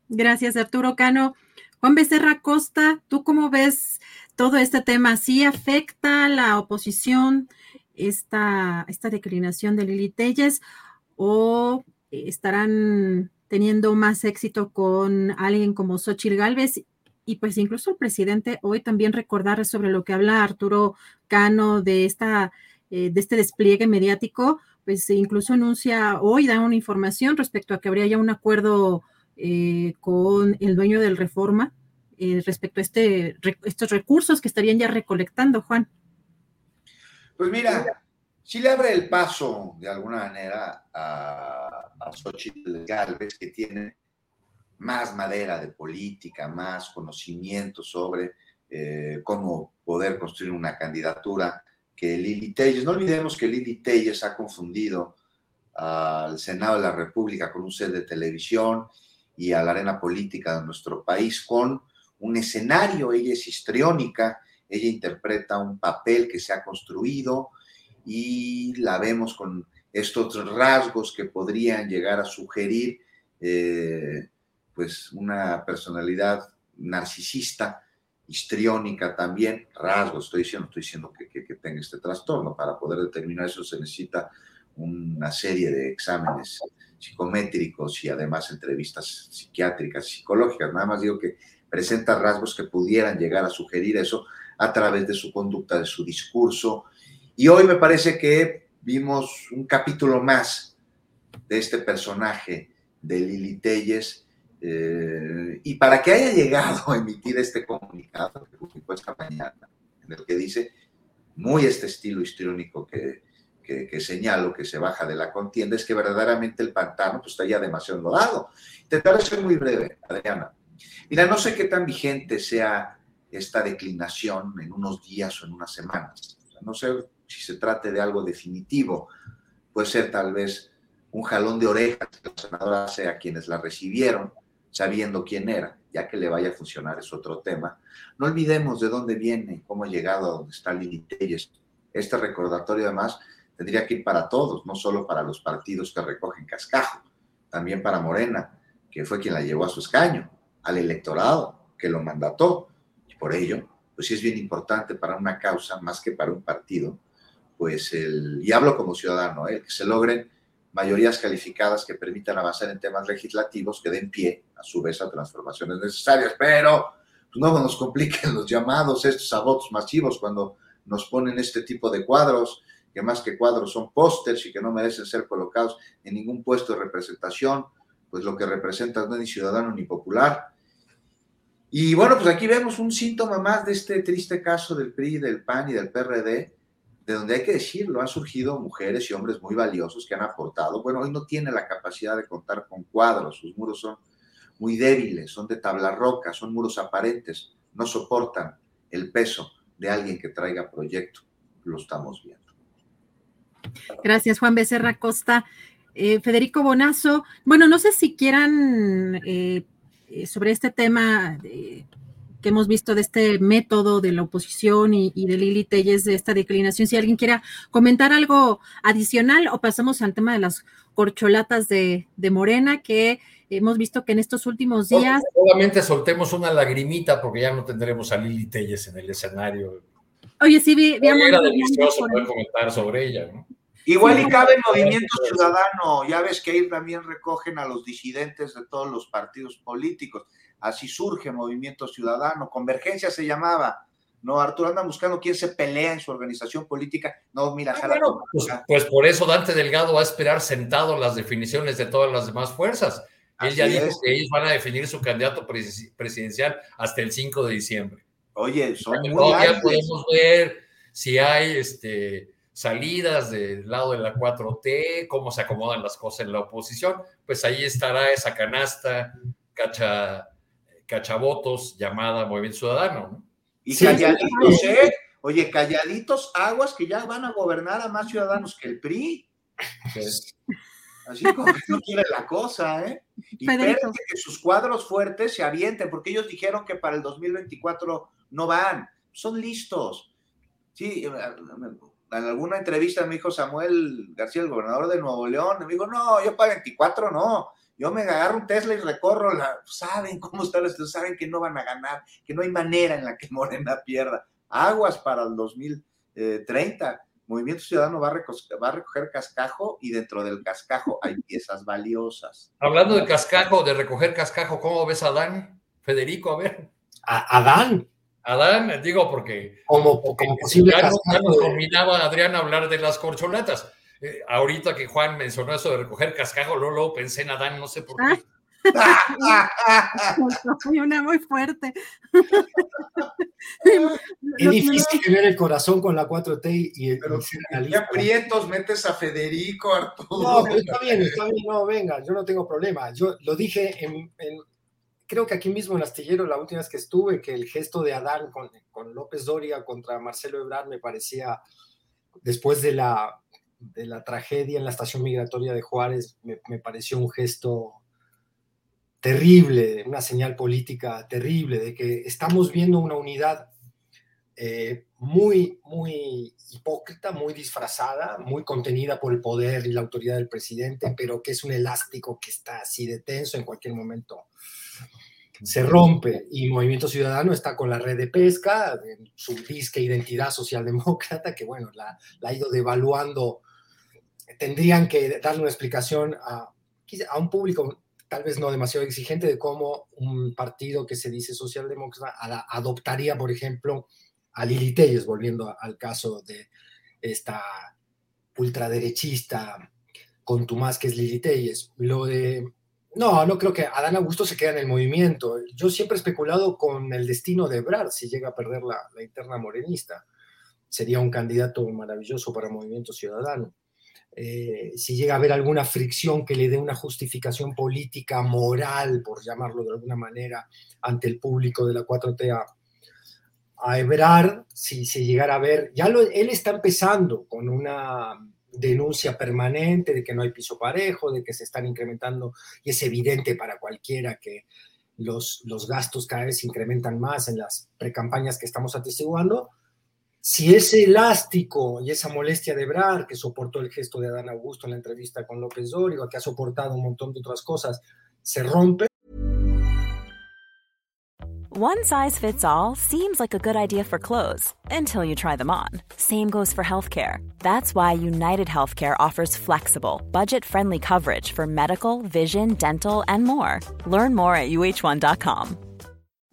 [0.07, 1.35] Gracias, Arturo Cano.
[1.79, 3.99] Juan Becerra Costa, ¿tú cómo ves
[4.35, 5.17] todo este tema?
[5.17, 7.49] ¿Sí afecta a la oposición
[7.93, 10.61] esta, esta declinación de Lili Telles
[11.15, 16.83] o estarán teniendo más éxito con alguien como Xochitl Galvez?
[17.23, 20.95] Y pues incluso el presidente hoy también recordar sobre lo que habla Arturo
[21.29, 22.51] Cano de, esta,
[22.89, 27.87] eh, de este despliegue mediático, pues incluso anuncia hoy, da una información respecto a que
[27.87, 29.03] habría ya un acuerdo
[29.37, 31.71] eh, con el dueño del Reforma
[32.17, 35.87] eh, respecto a este, estos recursos que estarían ya recolectando, Juan.
[37.37, 38.03] Pues mira,
[38.45, 43.97] si le abre el paso de alguna manera a, a Xochitl Galvez, que tiene
[44.77, 48.33] más madera de política, más conocimiento sobre
[48.69, 51.63] eh, cómo poder construir una candidatura
[51.95, 52.83] que Lili Telles.
[52.83, 55.15] No olvidemos que Lili Telles ha confundido
[55.73, 58.87] al Senado de la República con un set de televisión
[59.37, 61.81] y a la arena política de nuestro país con
[62.19, 63.11] un escenario.
[63.11, 67.49] Ella es histriónica, ella interpreta un papel que se ha construido
[68.05, 72.99] y la vemos con estos rasgos que podrían llegar a sugerir
[73.39, 74.29] eh,
[74.73, 77.81] pues una personalidad narcisista,
[78.27, 82.55] histriónica también, rasgos, estoy diciendo, estoy diciendo que, que, tenga este trastorno.
[82.55, 84.29] Para poder determinar eso se necesita
[84.75, 86.59] una serie de exámenes
[86.97, 90.73] psicométricos y además entrevistas psiquiátricas, psicológicas.
[90.73, 91.37] Nada más digo que
[91.69, 94.25] presenta rasgos que pudieran llegar a sugerir eso
[94.57, 96.85] a través de su conducta, de su discurso.
[97.37, 100.77] Y hoy me parece que vimos un capítulo más
[101.47, 102.71] de este personaje
[103.01, 104.25] de Lili Telles,
[104.61, 109.69] eh, y para que haya llegado a emitir este comunicado que publicó esta mañana,
[110.03, 110.71] en el que dice,
[111.35, 113.23] muy este estilo histriónico que,
[113.61, 117.45] que, señalo, que se baja de la contienda, es que verdaderamente el pantano pues, está
[117.45, 118.49] ya demasiado dado.
[118.83, 120.51] Intentaré ser muy breve, Adriana.
[121.09, 122.97] Mira, no sé qué tan vigente sea
[123.29, 126.37] esta declinación en unos días o en unas semanas.
[126.61, 126.87] no sé
[127.27, 129.09] si se trate de algo definitivo.
[129.73, 130.71] Puede ser tal vez
[131.11, 134.33] un jalón de orejas que la senadora hace quienes la recibieron,
[134.69, 137.79] sabiendo quién era, ya que le vaya a funcionar es otro tema.
[138.17, 141.51] No olvidemos de dónde viene, cómo ha llegado a donde está Lili Telles.
[141.93, 143.17] Este recordatorio además
[143.55, 147.01] tendría que ir para todos, no solo para los partidos que recogen cascajo,
[147.49, 148.59] también para Morena,
[148.91, 150.29] que fue quien la llevó a su escaño,
[150.63, 152.67] al electorado que lo mandató.
[153.07, 156.41] Y por ello, pues sí es bien importante para una causa, más que para un
[156.41, 156.99] partido,
[157.57, 159.61] pues el, y hablo como ciudadano, el ¿eh?
[159.63, 160.29] que se logren
[160.73, 165.09] mayorías calificadas que permitan avanzar en temas legislativos que den pie, a su vez, a
[165.09, 166.35] transformaciones necesarias.
[166.37, 166.93] Pero
[167.31, 172.05] pues, no nos compliquen los llamados, estos abortos masivos, cuando nos ponen este tipo de
[172.05, 172.61] cuadros,
[172.93, 176.73] que más que cuadros son pósters y que no merecen ser colocados en ningún puesto
[176.73, 177.65] de representación,
[178.09, 180.47] pues lo que representa no es ni ciudadano ni popular.
[181.71, 185.43] Y bueno, pues aquí vemos un síntoma más de este triste caso del PRI, del
[185.43, 186.54] PAN y del PRD,
[187.05, 190.81] de donde hay que decirlo, han surgido mujeres y hombres muy valiosos que han aportado.
[190.81, 193.97] Bueno, hoy no tiene la capacidad de contar con cuadros, sus muros son
[194.57, 198.55] muy débiles, son de tabla roca, son muros aparentes, no soportan
[198.89, 201.21] el peso de alguien que traiga proyecto.
[201.65, 202.43] Lo estamos viendo.
[204.03, 205.45] Gracias, Juan Becerra Costa.
[205.93, 209.63] Eh, Federico Bonazo, bueno, no sé si quieran eh,
[210.09, 211.37] eh, sobre este tema
[212.45, 216.35] que hemos visto de este método de la oposición y, de Lili Telles de esta
[216.35, 216.87] declinación.
[216.87, 222.83] Si alguien quiera comentar algo adicional o pasamos al tema de las corcholatas de, Morena,
[222.83, 225.23] que hemos visto que en estos últimos días...
[225.33, 229.81] Solamente soltemos una lagrimita porque ya no tendremos a Lili Telles en el escenario.
[230.39, 233.47] Oye, sí, vi, Era delicioso poder comentar sobre ella, ¿no?
[233.85, 238.53] Igual y cabe el Movimiento Ciudadano, ya ves que ahí también recogen a los disidentes
[238.53, 240.27] de todos los partidos políticos.
[240.65, 242.49] Así surge Movimiento Ciudadano.
[242.49, 243.85] Convergencia se llamaba.
[244.23, 247.15] No, Arturo anda buscando quién se pelea en su organización política.
[247.33, 247.99] No, mira, ah,
[248.31, 252.25] pues, pues, por eso Dante Delgado va a esperar sentado las definiciones de todas las
[252.25, 253.03] demás fuerzas.
[253.41, 257.53] Él ya dijo que ellos van a definir su candidato presidencial hasta el 5 de
[257.53, 258.03] diciembre.
[258.33, 265.07] Oye, son muy Todavía podemos ver si hay este, salidas del lado de la 4T,
[265.07, 267.03] cómo se acomodan las cosas en la oposición.
[267.23, 269.13] Pues ahí estará esa canasta
[269.53, 270.27] cacha
[270.85, 273.23] cachavotos llamada Movimiento Ciudadano.
[273.63, 274.93] Y calladitos, ¿eh?
[275.21, 279.27] Oye, calladitos aguas que ya van a gobernar a más ciudadanos que el PRI.
[281.07, 283.03] Así como que no quiere la cosa, ¿eh?
[283.31, 283.77] Y que
[284.15, 289.39] sus cuadros fuertes se avienten, porque ellos dijeron que para el 2024 no van, son
[289.39, 290.13] listos.
[290.73, 291.15] Sí, en
[292.11, 296.35] alguna entrevista me dijo Samuel García, el gobernador de Nuevo León, me dijo, no, yo
[296.35, 299.59] para 24 no, yo me agarro un Tesla y recorro la.
[299.65, 303.05] Saben cómo está la saben que no van a ganar, que no hay manera en
[303.05, 304.25] la que Morena pierda.
[304.49, 307.01] Aguas para el 2030.
[307.27, 311.65] Movimiento Ciudadano va a, recoger, va a recoger cascajo y dentro del cascajo hay piezas
[311.65, 312.53] valiosas.
[312.59, 315.59] Hablando de cascajo, de recoger cascajo, ¿cómo ves a Adán?
[315.81, 316.69] Federico, a ver.
[317.01, 317.89] ¿A Adán?
[318.21, 322.97] Adán, digo porque como, como posible ya, no, nos combinaba Adrián a hablar de las
[322.97, 327.67] corcholatas eh, ahorita que Juan mencionó eso de recoger cascajo, luego, pensé en Adán, no
[327.67, 328.23] sé por qué.
[330.65, 331.73] una muy fuerte.
[334.37, 338.93] Es difícil tener el corazón con la 4T y el Pero ¿qué aprietos metes a
[338.93, 340.39] Federico, Arturo?
[340.39, 342.91] No, pero está bien, está bien, no, venga, yo no tengo problema.
[342.91, 344.39] Yo lo dije en, en-
[345.05, 347.93] creo que aquí mismo en Astillero, la última vez que estuve, que el gesto de
[347.93, 351.39] Adán con, con López Doria contra Marcelo Ebrard me parecía,
[352.23, 353.21] después de la,
[353.73, 357.73] de la tragedia en la estación migratoria de Juárez, me, me pareció un gesto
[358.99, 363.49] terrible, una señal política terrible, de que estamos viendo una unidad
[364.37, 370.27] eh, muy, muy hipócrita, muy disfrazada, muy contenida por el poder y la autoridad del
[370.27, 374.29] presidente, pero que es un elástico que está así de tenso en cualquier momento.
[375.43, 378.79] Se rompe y Movimiento Ciudadano está con la red de pesca,
[379.13, 383.41] su disque identidad socialdemócrata, que bueno, la ha ido devaluando.
[384.39, 386.53] Tendrían que darle una explicación a,
[387.09, 391.33] a un público tal vez no demasiado exigente de cómo un partido que se dice
[391.33, 393.87] socialdemócrata adoptaría, por ejemplo,
[394.33, 396.49] a Lili Telles, volviendo al caso de
[397.01, 397.41] esta
[398.37, 399.71] ultraderechista
[400.23, 401.71] contumaz que es Lili Telles.
[401.77, 402.53] Lo de...
[402.95, 405.37] No, no creo que Adán Augusto se quede en el movimiento.
[405.53, 409.03] Yo siempre he especulado con el destino de Ebrard si llega a perder la, la
[409.03, 410.05] interna morenista.
[410.69, 413.53] Sería un candidato maravilloso para Movimiento Ciudadano.
[414.17, 419.21] Eh, si llega a haber alguna fricción que le dé una justificación política, moral, por
[419.23, 420.47] llamarlo de alguna manera,
[420.81, 422.45] ante el público de la 4T a,
[423.57, 428.13] a si se llegara a ver, ya él está empezando con una
[428.51, 432.83] denuncia permanente de que no hay piso parejo, de que se están incrementando, y es
[432.83, 434.45] evidente para cualquiera que
[434.97, 439.49] los, los gastos cada vez se incrementan más en las precampañas que estamos atestiguando.
[440.27, 444.65] Si ese elástico y esa molestia de Ebrard, que soportó el gesto de Adán Augusto
[444.65, 447.79] en la entrevista con López Dóriga, que ha soportado un montón de otras cosas,
[448.23, 448.87] se rompe,
[451.51, 455.51] One size fits all seems like a good idea for clothes until you try them
[455.51, 455.69] on.
[455.95, 457.19] Same goes for healthcare.
[457.39, 463.61] That's why United Healthcare offers flexible, budget friendly coverage for medical, vision, dental, and more.
[463.85, 465.64] Learn more at uh1.com.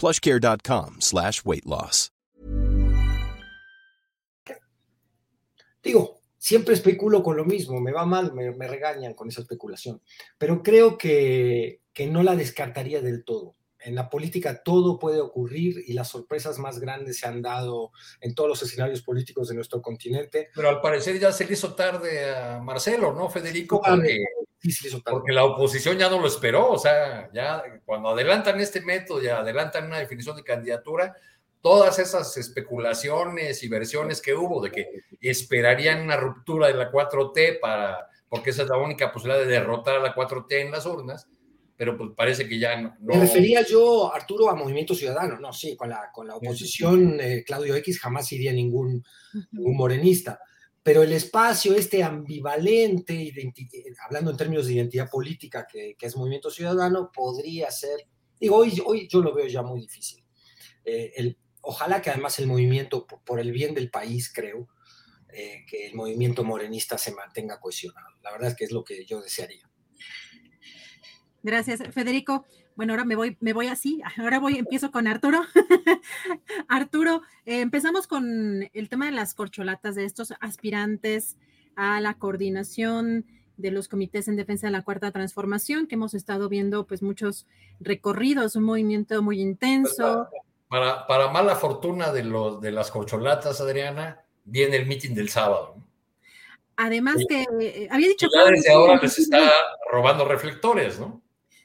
[0.00, 2.10] plushcare.com slash weight loss.
[5.82, 10.02] digo, siempre especulo con lo mismo, me va mal, me, me regañan con esa especulación,
[10.38, 13.56] pero creo que, que no la descartaría del todo.
[13.82, 18.34] En la política todo puede ocurrir y las sorpresas más grandes se han dado en
[18.34, 20.50] todos los escenarios políticos de nuestro continente.
[20.54, 23.80] Pero al parecer ya se le hizo tarde a Marcelo, ¿no, Federico?
[23.80, 24.22] Porque,
[24.62, 26.70] sí porque la oposición ya no lo esperó.
[26.70, 31.14] O sea, ya cuando adelantan este método y adelantan una definición de candidatura,
[31.60, 34.86] todas esas especulaciones y versiones que hubo de que
[35.20, 39.96] esperarían una ruptura de la 4T para, porque esa es la única posibilidad de derrotar
[39.96, 41.28] a la 4T en las urnas,
[41.76, 42.96] pero pues parece que ya no.
[43.00, 47.42] Me refería yo, Arturo, a Movimiento Ciudadano, no, sí, con la, con la oposición, eh,
[47.46, 49.04] Claudio X jamás iría ningún,
[49.52, 50.40] ningún morenista,
[50.82, 53.32] pero el espacio este ambivalente,
[54.06, 58.06] hablando en términos de identidad política, que, es Movimiento Ciudadano, podría ser,
[58.38, 60.24] digo, hoy, yo lo veo ya muy difícil.
[60.84, 64.68] Eh, ojalá que además el movimiento, por, por el bien del país, creo,
[65.32, 68.08] eh, que el movimiento morenista se mantenga cohesionado.
[68.22, 69.68] La verdad es que es lo que yo desearía.
[71.42, 72.44] Gracias, Federico.
[72.80, 74.00] Bueno, ahora me voy, me voy así.
[74.16, 75.42] Ahora voy, empiezo con Arturo.
[76.68, 81.36] Arturo, eh, empezamos con el tema de las corcholatas de estos aspirantes
[81.76, 83.26] a la coordinación
[83.58, 87.46] de los comités en defensa de la cuarta transformación, que hemos estado viendo pues muchos
[87.80, 90.30] recorridos, un movimiento muy intenso.
[90.66, 95.76] Para, para mala fortuna de, los, de las corcholatas, Adriana, viene el mitin del sábado.
[96.76, 98.26] Además que eh, había dicho...
[98.34, 99.52] Ya desde ahora les está
[99.92, 101.20] robando reflectores, ¿no?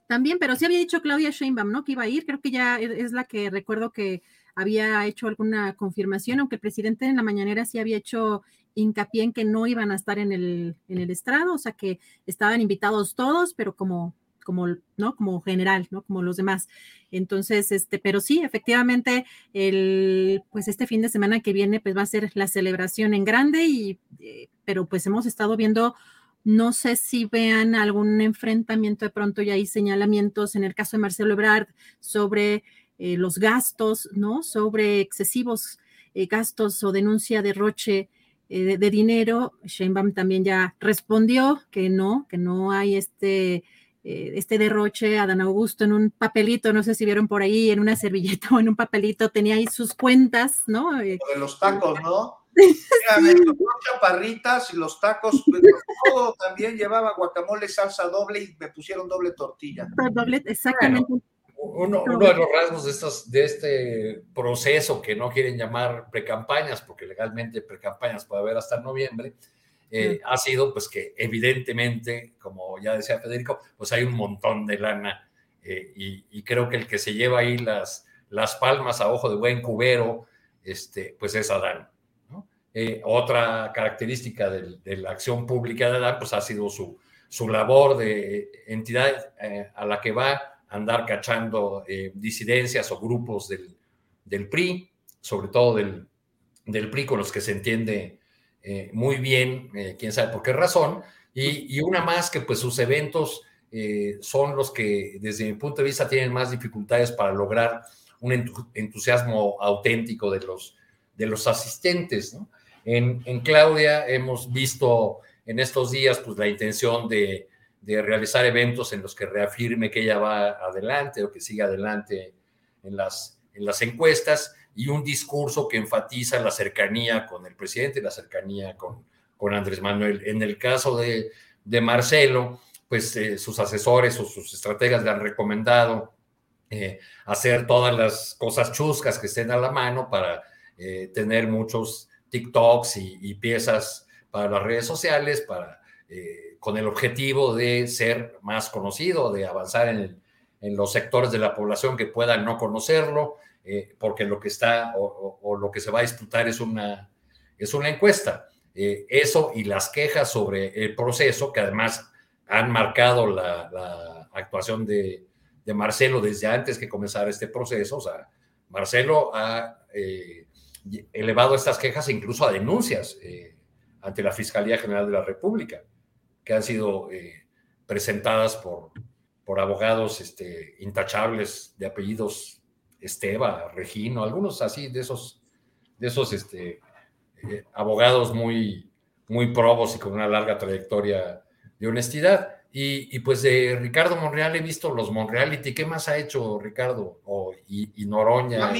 [0.07, 1.83] También, pero sí había dicho Claudia Sheinbaum, ¿no?
[1.83, 4.21] Que iba a ir, creo que ya es es la que recuerdo que
[4.55, 8.43] había hecho alguna confirmación, aunque el presidente en la mañanera sí había hecho
[8.75, 11.99] hincapié en que no iban a estar en el, en el estrado, o sea que
[12.25, 15.15] estaban invitados todos, pero como, como, ¿no?
[15.15, 16.03] Como general, ¿no?
[16.03, 16.67] Como los demás.
[17.11, 22.03] Entonces, este, pero sí, efectivamente, el, pues este fin de semana que viene, pues va
[22.03, 25.95] a ser la celebración en grande y, eh, pero pues hemos estado viendo
[26.45, 31.01] No sé si vean algún enfrentamiento de pronto y hay señalamientos en el caso de
[31.01, 31.69] Marcelo Ebrard
[31.99, 32.63] sobre
[32.99, 34.43] eh, los gastos, ¿no?
[34.43, 35.79] Sobre excesivos
[36.13, 38.09] eh, gastos o denuncia de roche
[38.47, 39.53] eh, de, dinero.
[39.63, 43.63] Sheinbaum también ya respondió que no, que no hay este
[44.07, 47.79] este derroche a Dan Augusto en un papelito, no sé si vieron por ahí, en
[47.79, 50.95] una servilleta o en un papelito, tenía ahí sus cuentas, ¿no?
[50.99, 52.44] de los tacos, ¿no?
[52.55, 53.35] Mira, me
[53.81, 55.43] chaparritas y los tacos,
[56.05, 59.87] todo también llevaba guacamole, salsa doble y me pusieron doble tortilla.
[60.11, 61.13] Doble, exactamente.
[61.57, 67.05] uno, de los rasgos de, estos, de este proceso que no quieren llamar precampañas, porque
[67.05, 69.33] legalmente precampañas puede haber hasta noviembre,
[69.91, 74.79] eh, ha sido pues que evidentemente, como ya decía Federico, pues hay un montón de
[74.79, 75.29] lana
[75.63, 79.35] eh, y, creo que el que se lleva ahí las, las palmas a ojo de
[79.35, 80.27] buen cubero,
[80.63, 81.89] este, pues es Adán.
[82.77, 86.99] Eh, otra característica de, la acción pública de Adán, pues ha sido su,
[87.29, 92.99] su labor de entidad eh, a la que va a andar cachando eh, disidencias o
[92.99, 93.77] grupos del,
[94.25, 94.89] del, PRI,
[95.21, 96.05] sobre todo del,
[96.65, 98.19] del, PRI con los que se entiende
[98.93, 101.03] muy bien, quién sabe por qué razón,
[101.35, 103.43] y, y, una más que pues sus eventos
[104.21, 107.83] son los que desde mi punto de vista tienen más dificultades para lograr
[108.21, 108.33] un
[108.73, 110.75] entusiasmo auténtico de los,
[111.15, 112.49] de los asistentes, ¿no?
[112.85, 117.49] En, Claudia hemos visto en estos días pues, la intención de,
[117.81, 122.33] realizar eventos en los que reafirme que ella va adelante o que siga adelante
[122.83, 128.01] en las, en las encuestas y un discurso que enfatiza la cercanía con el presidente,
[128.01, 129.05] la cercanía con,
[129.37, 130.23] con Andrés Manuel.
[130.25, 131.31] En el caso de,
[131.81, 136.13] Marcelo, pues eh, sus asesores o sus estrategas le han recomendado
[136.69, 140.43] eh, hacer todas las cosas chuscas que estén a la mano para
[140.77, 145.79] eh, tener muchos TikToks y, piezas para las redes sociales, para,
[146.09, 150.21] eh, con el objetivo de ser más conocido, de avanzar en,
[150.61, 155.55] los sectores de la población que puedan no conocerlo, eh, porque lo que está o,
[155.57, 157.09] lo que se va a disputar es una,
[157.57, 158.49] es una encuesta.
[158.73, 162.11] Eh, eso y las quejas sobre el proceso, que además
[162.47, 165.23] han marcado la, actuación de,
[165.63, 167.97] de, Marcelo desde antes que comenzara este proceso.
[167.97, 168.27] O sea,
[168.69, 169.85] Marcelo ha
[171.13, 173.55] elevado estas quejas incluso a denuncias eh,
[174.01, 175.83] ante la Fiscalía General de la República,
[176.43, 177.47] que han sido eh,
[177.85, 178.91] presentadas por,
[179.43, 182.61] por abogados este, intachables de apellidos
[182.99, 185.41] Esteba, Regino, algunos así de esos,
[185.97, 186.79] de esos este,
[187.43, 188.91] eh, abogados muy,
[189.27, 191.43] muy probos y con una larga trayectoria
[191.79, 192.51] de honestidad.
[192.77, 195.73] Y, pues de Ricardo Monreal he visto los Monreality.
[195.73, 197.21] ¿Qué más ha hecho Ricardo?
[197.67, 198.57] y, y, Noroña.
[198.57, 198.71] La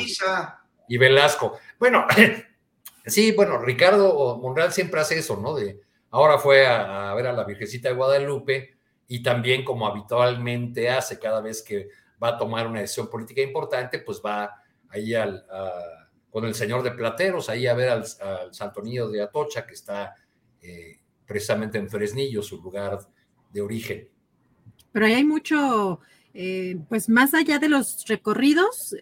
[0.88, 1.58] y Velasco.
[1.80, 2.06] Bueno,
[3.06, 5.56] sí, bueno, Ricardo Monreal siempre hace eso, ¿no?
[5.56, 5.82] De
[6.12, 8.76] ahora fue a, ver a la Virgencita de Guadalupe
[9.08, 11.90] y también como habitualmente hace cada vez que
[12.22, 15.46] va a tomar una decisión política importante, pues va ahí al,
[16.30, 18.06] con el señor de Plateros, ahí a ver al,
[18.52, 20.16] Santo Niño de Atocha, que está
[20.62, 23.00] eh, precisamente en Fresnillo, su lugar
[23.52, 24.10] de origen.
[24.92, 26.00] Pero ahí hay mucho,
[26.34, 28.96] eh, pues más allá de los recorridos,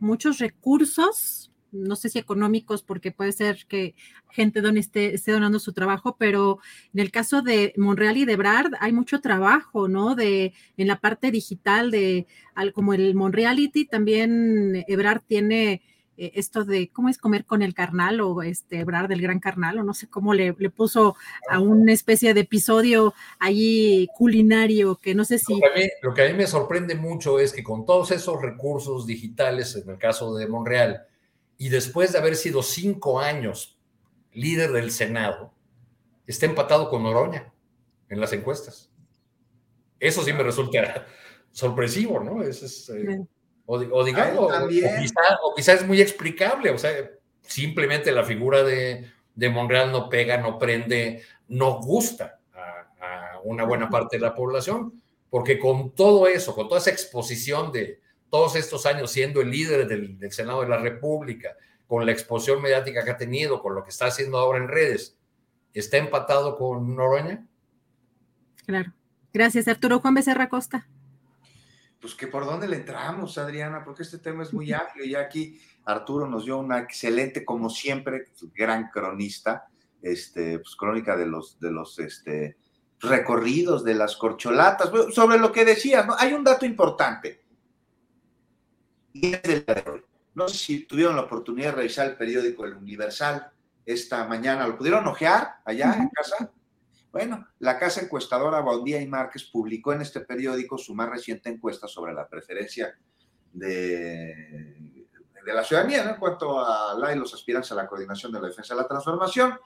[0.00, 3.94] muchos recursos, no sé si económicos, porque puede ser que
[4.30, 6.58] gente esté, esté, donando su trabajo, pero
[6.92, 10.14] en el caso de Monreal y de Brad hay mucho trabajo, ¿no?
[10.14, 12.26] De, en la parte digital de,
[12.74, 15.82] como el Monreality, también Ebrard tiene
[16.20, 19.78] eh, esto de cómo es comer con el carnal o este Ebrard del gran carnal
[19.78, 21.16] o no sé cómo le, le, puso
[21.48, 25.58] a una especie de episodio allí culinario que no sé si...
[26.02, 29.88] Lo que, a mí, me sorprende mucho es que con todos esos recursos digitales, en
[29.88, 31.06] el caso de Monreal,
[31.56, 33.80] y después de haber sido cinco años
[34.34, 35.54] líder del Senado,
[36.26, 37.50] está empatado con Noroña
[38.10, 38.92] en las encuestas.
[39.98, 41.06] Eso sí me resulta
[41.50, 42.42] sorpresivo, ¿no?
[42.42, 43.24] es, eh,
[43.70, 46.90] o, digamos, o, quizá, es muy explicable, o sea,
[47.40, 53.88] simplemente la figura de, de Monreal no pega, no prende, no gusta a, una buena
[53.88, 55.00] parte de la población,
[55.30, 59.86] porque con todo eso, con toda esa exposición de todos estos años siendo el líder
[59.86, 61.56] del, del Senado de la República,
[61.86, 65.16] con la exposición mediática que ha tenido, con lo que está haciendo ahora en redes,
[65.74, 67.46] ¿está empatado con Noroña?
[68.66, 68.92] Claro.
[69.32, 70.88] Gracias, Arturo Juan Becerra Costa
[72.00, 75.60] pues que por dónde le entramos, Adriana, porque este tema es muy amplio y aquí
[75.84, 79.68] Arturo nos dio una excelente, como siempre, gran cronista,
[80.00, 82.56] este, pues crónica de los, de los este,
[83.00, 86.14] recorridos, de las corcholatas, sobre lo que decías, ¿no?
[86.18, 87.42] Hay un dato importante.
[89.12, 89.64] Y es.
[90.32, 93.50] No sé si tuvieron la oportunidad de revisar el periódico El Universal
[93.84, 96.52] esta mañana, ¿lo pudieron ojear allá en casa?
[97.12, 101.88] Bueno, la casa encuestadora Baudía y Márquez publicó en este periódico su más reciente encuesta
[101.88, 102.96] sobre la preferencia
[103.52, 105.06] de,
[105.44, 108.74] la ciudadanía en cuanto a la y los aspirantes a la coordinación de la defensa
[108.74, 109.58] de la transformación.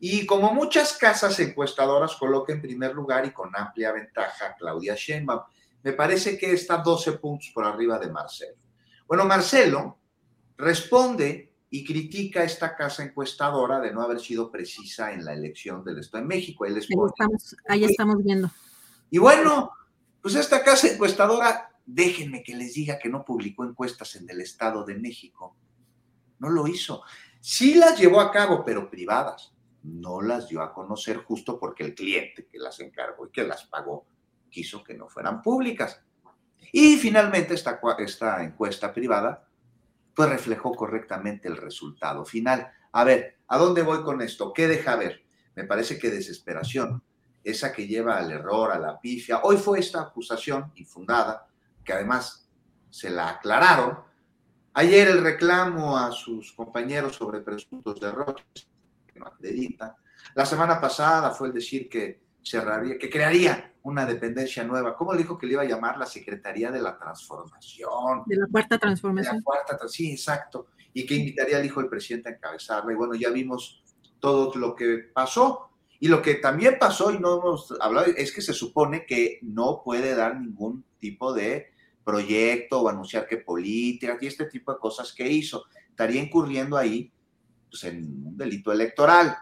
[0.00, 4.94] Y como muchas casas encuestadoras coloca en primer lugar y con amplia ventaja a Claudia
[4.94, 5.40] Sheinbaum.
[5.82, 8.56] Me parece que está 12 puntos por arriba de Marcelo.
[9.06, 9.98] Bueno, Marcelo
[10.58, 15.84] responde y critica a esta casa encuestadora de no haber sido precisa en la elección
[15.84, 16.64] del Estado de México.
[16.64, 18.50] ahí, estamos, ahí estamos viendo.
[19.08, 19.70] Y bueno,
[20.20, 24.84] pues esta casa encuestadora, déjenme que les diga que no publicó encuestas en el Estado
[24.84, 25.56] de México.
[26.40, 27.02] No lo hizo.
[27.40, 29.52] Sí las llevó a cabo, pero privadas
[29.82, 33.64] no las dio a conocer justo porque el cliente que las encargó y que las
[33.64, 34.06] pagó
[34.50, 36.02] quiso que no fueran públicas.
[36.72, 39.48] Y finalmente esta, esta encuesta privada
[40.20, 42.70] pues reflejó correctamente el resultado final.
[42.92, 44.52] A ver, ¿a dónde voy con esto?
[44.52, 45.24] ¿Qué deja ver?
[45.54, 47.02] Me parece que desesperación,
[47.42, 49.40] esa que lleva al error, a la pifia.
[49.44, 51.46] Hoy fue esta acusación infundada,
[51.82, 52.46] que además
[52.90, 53.98] se la aclararon.
[54.74, 58.44] Ayer el reclamo a sus compañeros sobre presuntos errores
[59.26, 59.96] acredita.
[60.34, 64.96] La semana pasada fue el decir que cerraría, que crearía una dependencia nueva.
[64.96, 68.22] ¿Cómo le dijo que le iba a llamar la Secretaría de la Transformación?
[68.26, 69.36] De la Cuarta Transformación.
[69.36, 70.68] la Cuarta, sí, exacto.
[70.92, 72.92] Y que invitaría al hijo del presidente a encabezarla.
[72.92, 73.82] Y bueno, ya vimos
[74.18, 75.70] todo lo que pasó.
[75.98, 79.82] Y lo que también pasó, y no hemos hablado, es que se supone que no
[79.84, 81.70] puede dar ningún tipo de
[82.04, 85.64] proyecto o anunciar que política y este tipo de cosas que hizo.
[85.90, 87.12] Estaría incurriendo ahí
[87.70, 89.36] pues, en un delito electoral.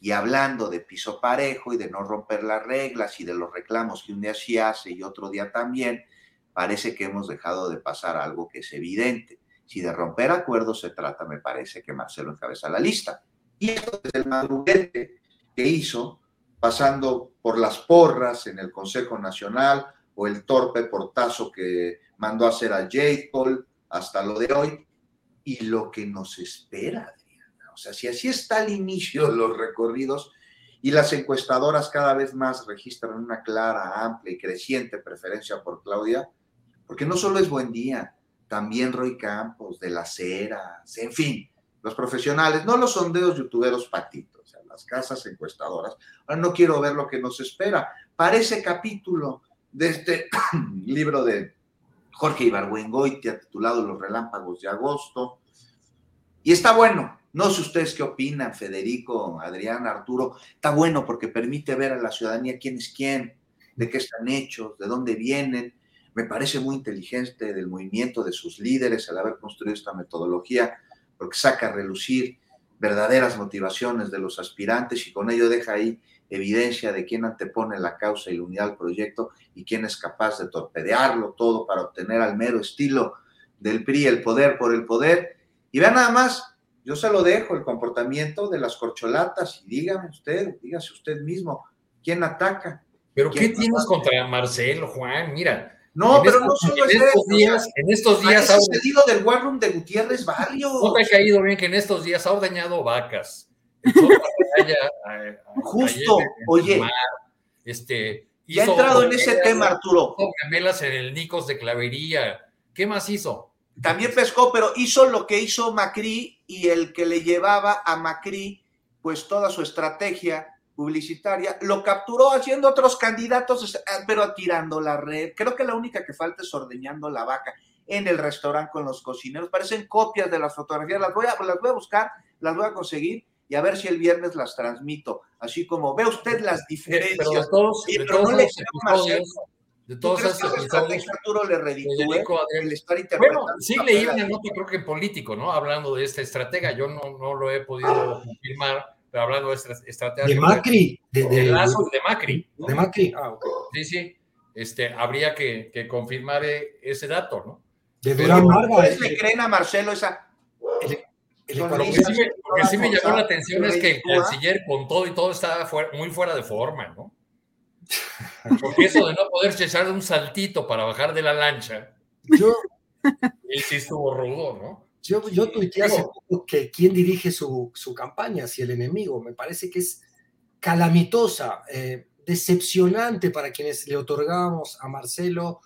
[0.00, 4.04] Y hablando de piso parejo y de no romper las reglas y de los reclamos
[4.04, 6.04] que un día sí hace y otro día también,
[6.52, 9.40] parece que hemos dejado de pasar algo que es evidente.
[9.66, 13.22] Si de romper acuerdos se trata, me parece que Marcelo encabeza la lista.
[13.58, 15.20] Y es el madruguete
[15.54, 16.20] que hizo,
[16.60, 22.50] pasando por las porras en el Consejo Nacional o el torpe portazo que mandó a
[22.50, 23.28] hacer a J.
[23.32, 24.88] Paul hasta lo de hoy,
[25.48, 27.14] y lo que nos espera.
[27.78, 30.32] O sea, si así está el inicio de los recorridos
[30.82, 36.28] y las encuestadoras cada vez más registran una clara, amplia y creciente preferencia por Claudia,
[36.88, 38.16] porque no solo es Buen Día,
[38.48, 41.48] también Roy Campos, De las Heras, en fin,
[41.82, 45.96] los profesionales, no los sondeos youtuberos patitos, o sea, las casas encuestadoras.
[46.26, 47.92] Ahora no quiero ver lo que nos espera.
[48.16, 50.28] Para ese capítulo de este
[50.84, 51.54] libro de
[52.12, 55.38] Jorge Ibargüengoitia, titulado Los Relámpagos de Agosto.
[56.42, 57.17] Y está bueno.
[57.32, 60.36] No sé ustedes qué opinan, Federico, Adrián, Arturo.
[60.54, 63.34] Está bueno porque permite ver a la ciudadanía quién es quién,
[63.76, 65.74] de qué están hechos, de dónde vienen.
[66.14, 70.78] Me parece muy inteligente del movimiento de sus líderes al haber construido esta metodología,
[71.16, 72.38] porque saca a relucir
[72.78, 76.00] verdaderas motivaciones de los aspirantes y con ello deja ahí
[76.30, 80.38] evidencia de quién antepone la causa y la unidad al proyecto y quién es capaz
[80.38, 83.14] de torpedearlo todo para obtener al mero estilo
[83.58, 85.36] del PRI el poder por el poder.
[85.72, 86.57] Y vean nada más,
[86.88, 91.66] yo se lo dejo, el comportamiento de las corcholatas y dígame usted, dígase usted mismo,
[92.02, 92.82] ¿quién ataca?
[93.12, 95.34] ¿Pero qué tienes contra Marcelo, Juan?
[95.34, 95.78] Mira.
[95.92, 99.58] No, pero no solo en estos días, en estos días ha sentido del War Room
[99.58, 100.72] de Gutiérrez Barrios.
[100.82, 103.50] No te ha caído bien que en estos días ha ordeñado vacas.
[105.62, 106.16] Justo,
[106.46, 106.80] oye.
[107.66, 110.16] este, ya ha entrado en ese tema, Arturo.
[110.42, 112.40] Camelas en el Nicos de Clavería.
[112.72, 113.47] ¿Qué más hizo?
[113.82, 118.64] También pescó, pero hizo lo que hizo Macri y el que le llevaba a Macri,
[119.00, 125.32] pues toda su estrategia publicitaria, lo capturó haciendo otros candidatos, ah, pero tirando la red.
[125.36, 127.52] Creo que la única que falta es ordeñando la vaca
[127.86, 129.48] en el restaurante con los cocineros.
[129.48, 131.00] Parecen copias de las fotografías.
[131.00, 133.88] Las voy a, las voy a buscar, las voy a conseguir y a ver si
[133.88, 135.22] el viernes las transmito.
[135.40, 137.26] Así como ve usted las diferencias.
[137.28, 139.34] Pero todos, y, de pero no le episodios,
[139.88, 143.42] de todos ¿Tú crees esos que la episodios, estrategia Arturo le reditúe el estar interpretando?
[143.42, 145.50] Bueno, sí leí una nota, creo que político, ¿no?
[145.50, 146.72] Hablando de esta estratega.
[146.72, 150.32] Yo no, no lo he podido confirmar, pero hablando de esta estrategia.
[150.34, 152.48] De Macri, de, De, de- Lazo y de Macri.
[152.58, 152.66] ¿no?
[152.66, 153.44] de Macri, ah, ok.
[153.72, 154.16] Sí, sí.
[154.54, 157.62] Este, habría que, que confirmar eh, ese dato, ¿no?
[158.02, 160.28] de Durán ¿Ustedes el- le creen a Marcelo esa
[160.82, 160.98] el-
[161.48, 164.02] el Lo que sí me, lo que sí me llamó la atención es que el
[164.02, 167.10] canciller con todo y todo estaba fuera- muy fuera de forma, ¿no?
[168.60, 172.54] Porque eso de no poder echar un saltito para bajar de la lancha, yo,
[173.02, 174.88] él sí estuvo rudo, ¿no?
[175.02, 179.22] yo, yo tuiteé hace poco que quién dirige su, su campaña hacia el enemigo.
[179.22, 180.02] Me parece que es
[180.60, 185.60] calamitosa, eh, decepcionante para quienes le otorgamos a Marcelo,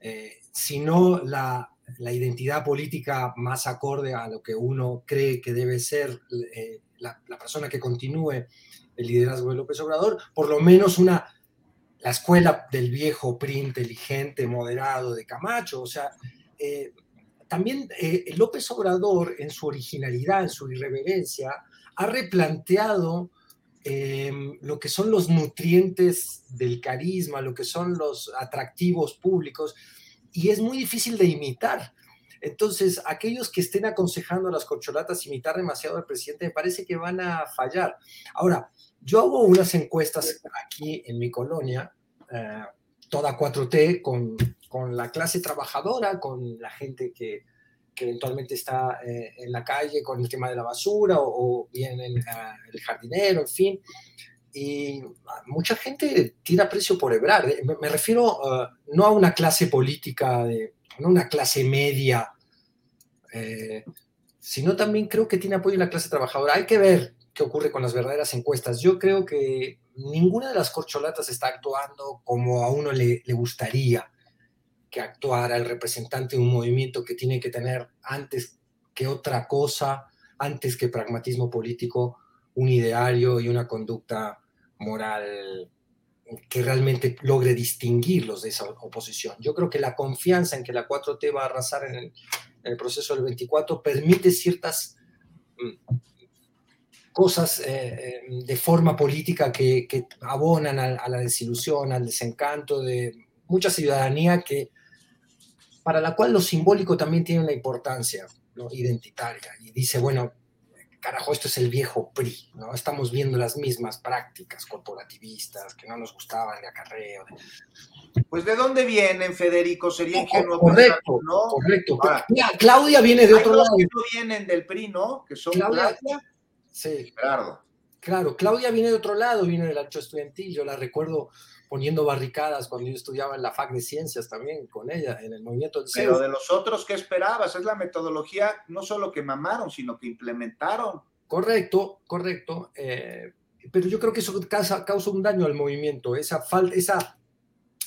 [0.00, 5.78] eh, sino la, la identidad política más acorde a lo que uno cree que debe
[5.78, 6.20] ser
[6.54, 8.46] eh, la, persona que continúe
[8.96, 11.26] el liderazgo de López Obrador, por lo menos una,
[12.00, 16.10] la escuela del viejo PRI inteligente, moderado de Camacho, o sea,
[16.58, 16.92] eh,
[17.48, 21.50] también eh, López Obrador en su originalidad, en su irreverencia,
[21.96, 23.30] ha replanteado
[23.84, 24.30] eh,
[24.60, 29.74] lo que son los nutrientes del carisma, lo que son los atractivos públicos,
[30.32, 31.94] y es muy difícil de imitar.
[32.40, 36.96] Entonces, aquellos que estén aconsejando a las corcholatas imitar demasiado al presidente, me parece que
[36.96, 37.96] van a fallar.
[38.34, 38.70] Ahora,
[39.00, 41.92] yo hago unas encuestas aquí en mi colonia,
[42.30, 42.62] eh,
[43.08, 44.36] toda 4T, con,
[44.68, 47.44] con, la clase trabajadora, con la gente que,
[48.00, 52.14] eventualmente está eh, en la calle con el tema de la basura o, bien el,
[52.72, 53.80] el jardinero, en fin.
[54.52, 55.02] Y
[55.46, 57.46] mucha gente tira precio por hebrar.
[57.80, 58.38] Me, refiero
[58.92, 62.32] no a una clase política de no una clase media,
[63.32, 63.84] eh,
[64.38, 66.54] sino también creo que tiene apoyo en la clase trabajadora.
[66.54, 68.80] Hay que ver qué ocurre con las verdaderas encuestas.
[68.80, 74.10] Yo creo que ninguna de las corcholatas está actuando como a uno le, le gustaría
[74.90, 78.58] que actuara el representante de un movimiento que tiene que tener antes
[78.94, 80.06] que otra cosa,
[80.38, 82.18] antes que pragmatismo político,
[82.54, 84.40] un ideario y una conducta
[84.78, 85.70] moral
[86.48, 89.34] que realmente logre distinguirlos de esa oposición.
[89.38, 92.12] Yo creo que la confianza en que la 4T va a arrasar en
[92.62, 94.96] el, proceso del 24 permite ciertas
[95.58, 95.96] mm,
[97.12, 103.70] cosas eh, eh, de forma política que, abonan a, la desilusión, al desencanto de mucha
[103.70, 104.70] ciudadanía que
[105.82, 108.26] para la cual lo simbólico también tiene una importancia
[108.72, 110.32] identitaria y dice, bueno,
[111.00, 112.74] carajo, esto es el viejo PRI, ¿no?
[112.74, 117.24] Estamos viendo las mismas prácticas corporativistas que no nos gustaban de acarreo.
[118.28, 120.58] Pues de dónde vienen, Federico, sería ingenuo.
[120.58, 121.48] Correcto, ¿no?
[121.48, 121.98] correcto.
[122.58, 123.76] Claudia viene de otro lado.
[123.76, 125.24] Que no vienen del PRI, ¿no?
[125.26, 125.96] Que son Claudia,
[126.70, 127.12] sí.
[127.14, 127.62] Claro.
[128.00, 131.30] Claro, Claudia viene de otro lado, viene del ancho estudiantil, yo la recuerdo
[131.68, 135.42] poniendo barricadas cuando yo estudiaba en la FAC de Ciencias también con ella, en el
[135.42, 137.54] movimiento del Pero de los otros, ¿qué esperabas?
[137.54, 141.02] Es la metodología no solo que mamaron, sino que implementaron.
[141.26, 142.72] Correcto, correcto.
[142.74, 143.32] Eh,
[143.70, 147.18] pero yo creo que eso causa, causa, un daño al movimiento, esa falta, esa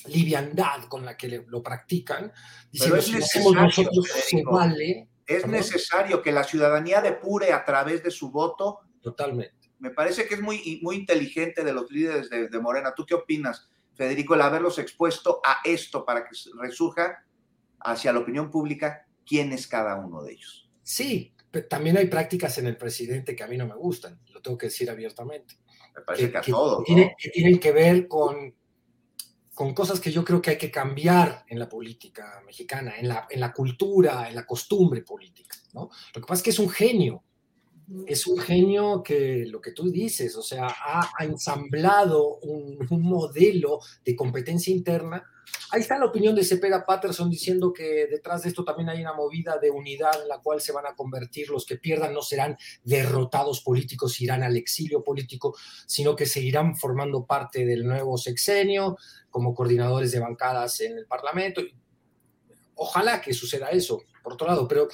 [0.06, 2.32] liviandad con la que lo practican.
[2.78, 8.80] Pero es necesario, vale, es necesario que la ciudadanía depure a través de su voto.
[9.00, 9.61] Totalmente.
[9.82, 12.94] Me parece que es muy, muy inteligente de los líderes de, de Morena.
[12.94, 13.68] ¿Tú qué opinas?
[13.94, 17.24] Federico, el haberlos expuesto a esto para que resurja
[17.80, 20.70] hacia la opinión pública quién es cada uno de ellos.
[20.84, 24.40] Sí, pero también hay prácticas en el presidente que a mí no me gustan, lo
[24.40, 25.58] tengo que decir abiertamente.
[25.96, 26.84] Me parece que, a todos.
[26.86, 28.54] Que, tienen que ver con,
[29.52, 33.26] con cosas que yo creo que hay que cambiar en la política mexicana, en la,
[33.28, 35.56] en la cultura, en la costumbre política.
[35.72, 35.90] ¿no?
[36.14, 37.24] Lo que pasa es que es un genio,
[38.06, 44.16] es un genio que lo que tú dices, o sea, ha, ensamblado un, modelo de
[44.16, 45.22] competencia interna.
[45.70, 49.12] Ahí está la opinión de Cepeda Patterson diciendo que detrás de esto también hay una
[49.12, 52.56] movida de unidad en la cual se van a convertir, los que pierdan no serán
[52.84, 55.56] derrotados políticos, irán al exilio político,
[55.86, 58.96] sino que seguirán formando parte del nuevo sexenio
[59.30, 61.60] como coordinadores de bancadas en el Parlamento.
[62.76, 64.88] Ojalá que suceda eso, por otro lado, pero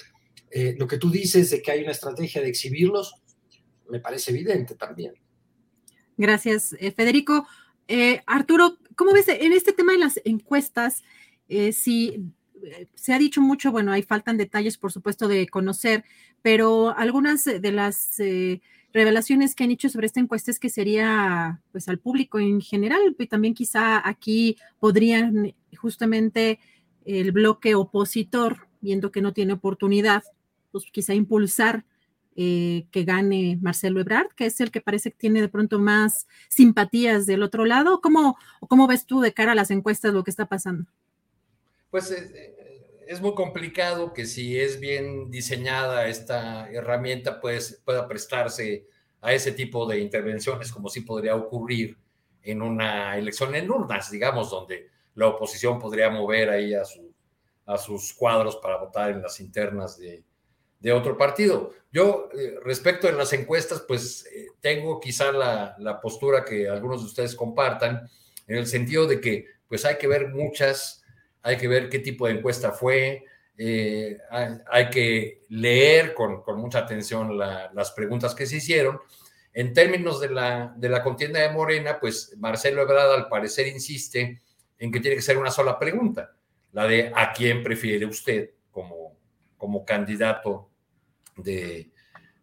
[0.51, 3.15] eh, lo que tú dices de que hay una estrategia de exhibirlos,
[3.89, 5.15] me parece evidente también.
[6.17, 7.47] Gracias, eh, Federico.
[7.87, 11.03] Eh, Arturo, ¿cómo ves en este tema de las encuestas?
[11.73, 12.31] si
[12.95, 16.05] se ha dicho mucho, bueno, hay faltan detalles, por supuesto, de conocer,
[16.43, 18.21] pero algunas de las
[18.93, 23.17] revelaciones que han hecho sobre esta encuesta es que sería, pues, al público en general,
[23.19, 26.59] y también quizá aquí podrían justamente
[27.07, 30.23] el bloque opositor, viendo que no tiene oportunidad,
[30.71, 31.85] pues quizá impulsar
[32.41, 36.29] eh, que gane Marcelo Ebrard, que es el que parece que tiene de pronto más
[36.49, 38.01] simpatías del otro lado.
[38.01, 40.89] ¿Cómo, cómo ves tú de cara a las encuestas lo que está pasando?
[41.91, 48.87] Pues eh, es muy complicado que si es bien diseñada esta herramienta, pues pueda prestarse
[49.21, 51.99] a ese tipo de intervenciones como si podría ocurrir
[52.43, 57.13] en una elección en urnas, digamos, donde la oposición podría mover ahí a, su,
[57.67, 60.23] a sus cuadros para votar en las internas de,
[60.81, 61.73] de otro partido.
[61.91, 67.07] Yo, eh, respecto de las encuestas, pues eh, tengo quizá la, postura que algunos de
[67.07, 68.09] ustedes compartan,
[68.47, 71.03] en el sentido de que pues hay que ver muchas,
[71.43, 73.25] hay que ver qué tipo de encuesta fue,
[73.57, 74.19] eh,
[74.71, 79.01] hay, que leer con, mucha atención las preguntas que se hicieron.
[79.53, 84.41] En términos de la, de la contienda de Morena, pues Marcelo Ebrard al parecer insiste
[84.79, 86.37] en que tiene que ser una sola pregunta,
[86.73, 89.08] la de ¿a quién prefiere usted como,
[89.59, 90.71] como candidato
[91.37, 91.91] de,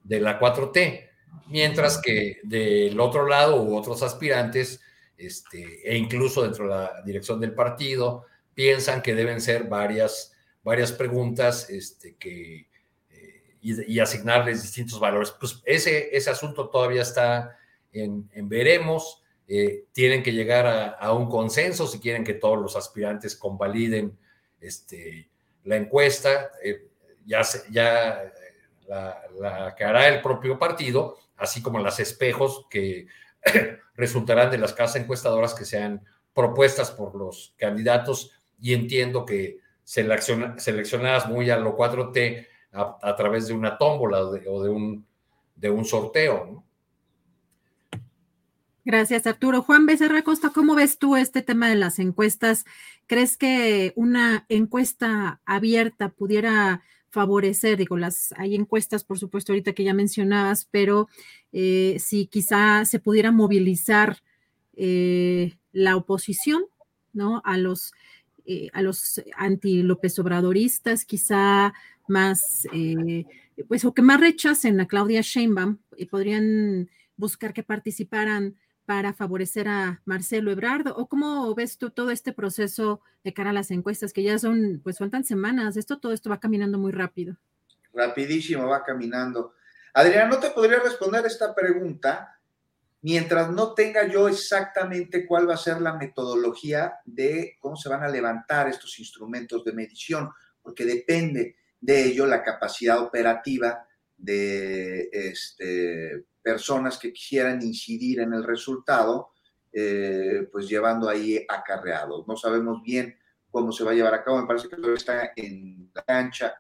[0.04, 1.10] la 4T.
[1.48, 4.82] mientras que del otro lado u otros aspirantes,
[5.18, 10.92] este, e incluso dentro de la dirección del partido, piensan que deben ser varias, varias
[10.92, 12.68] preguntas este, que,
[13.10, 15.32] eh, y, asignarles distintos valores.
[15.32, 17.58] Pues ese, ese asunto todavía está
[17.92, 19.22] en, veremos.
[19.48, 24.18] Eh, tienen que llegar a, un consenso si quieren que todos los aspirantes convaliden
[24.60, 25.30] este,
[25.64, 26.52] la encuesta.
[26.64, 26.88] Eh,
[27.26, 28.32] ya, ya
[28.88, 33.08] la, la, que hará el propio partido, así como las espejos que
[33.96, 36.04] resultarán de las casas encuestadoras que sean
[36.34, 43.54] propuestas por los candidatos y entiendo que seleccionadas muy a lo 4T a, través de
[43.54, 45.06] una tómbola o de, un,
[45.56, 46.64] de un sorteo.
[48.84, 49.62] Gracias, Arturo.
[49.62, 52.66] Juan Becerra Costa, ¿cómo ves tú este tema de las encuestas?
[53.08, 56.84] ¿Crees que una encuesta abierta pudiera
[57.16, 61.08] favorecer, digo, las hay encuestas, por supuesto, ahorita que ya mencionabas, pero
[61.54, 64.18] eh, si quizá se pudiera movilizar
[64.76, 66.66] eh, la oposición,
[67.14, 67.42] ¿no?
[67.46, 67.94] A los,
[68.46, 71.74] eh, a los anti-López Obradoristas, quizá
[72.10, 72.68] más,
[73.70, 79.68] pues, o que más rechacen a Claudia Sheinbaum, y podrían buscar que participaran para favorecer
[79.68, 80.88] a Marcelo Ebrard?
[80.96, 84.82] ¿O cómo ves tú todo este proceso de cara a las encuestas que ya son,
[84.84, 85.78] pues faltan semanas?
[85.78, 87.38] Esto, todo esto va caminando muy rápido.
[87.94, 89.54] Rapidísimo, va caminando.
[89.94, 92.36] Adrián, no te podría responder esta pregunta
[93.06, 98.04] mientras no tenga yo exactamente cuál va a ser la metodología de cómo se van
[98.04, 100.32] a levantar estos instrumentos de medición,
[100.62, 103.86] porque depende de ello la capacidad operativa
[104.18, 109.32] de este, personas que quisieran incidir en el resultado,
[109.74, 112.28] eh, pues llevando ahí acarreados.
[112.28, 113.18] No sabemos bien
[113.50, 116.54] cómo se va a llevar a cabo, me parece que está en la cancha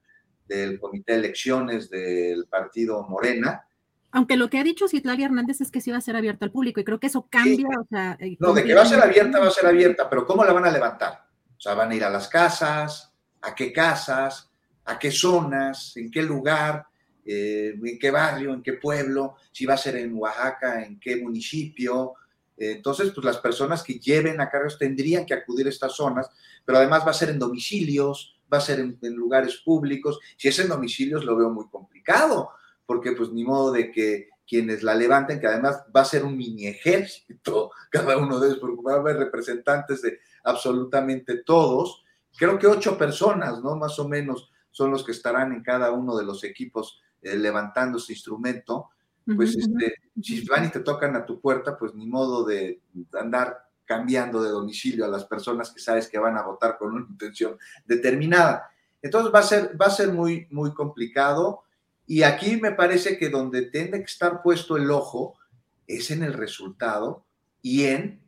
[0.48, 3.64] del Comité de Elecciones del Partido Morena.
[4.12, 6.52] Aunque lo que ha dicho Citlali Hernández es que sí va a ser abierta al
[6.52, 7.68] público y creo que eso cambia.
[7.80, 10.26] O sea, eh, no, de que va a ser abierta, va a ser abierta, pero
[10.26, 11.28] ¿cómo la van a levantar?
[11.56, 14.50] O sea, van a ir a las casas, a qué casas,
[14.86, 16.88] a qué zonas, en qué lugar,
[17.26, 21.18] eh, en qué barrio, en qué pueblo, si va a ser en Oaxaca, en qué
[21.18, 22.14] municipio.
[22.56, 26.30] Eh, entonces, pues las personas que lleven a cargos tendrían que acudir a estas zonas,
[26.64, 30.20] pero además va a ser en domicilios, va a ser en, lugares públicos.
[30.38, 32.52] Si es en domicilios, lo veo muy complicado,
[32.86, 36.38] porque pues ni modo de que quienes la levanten, que además va a ser un
[36.38, 42.04] mini ejército, cada uno de ellos, porque va a haber representantes de absolutamente todos.
[42.38, 43.76] Creo que ocho personas, ¿no?
[43.76, 47.98] Más o menos son los que estarán en cada uno de los equipos eh, levantando
[47.98, 48.90] ese instrumento,
[49.36, 52.82] pues este, si van y te tocan a tu puerta, pues ni modo de
[53.20, 57.08] andar cambiando de domicilio a las personas que sabes que van a votar con una
[57.10, 58.70] intención determinada.
[59.02, 61.64] Entonces va a ser, va a ser muy, muy complicado
[62.06, 65.36] y aquí me parece que donde tiene que estar puesto el ojo
[65.88, 67.26] es en el resultado
[67.64, 68.22] y en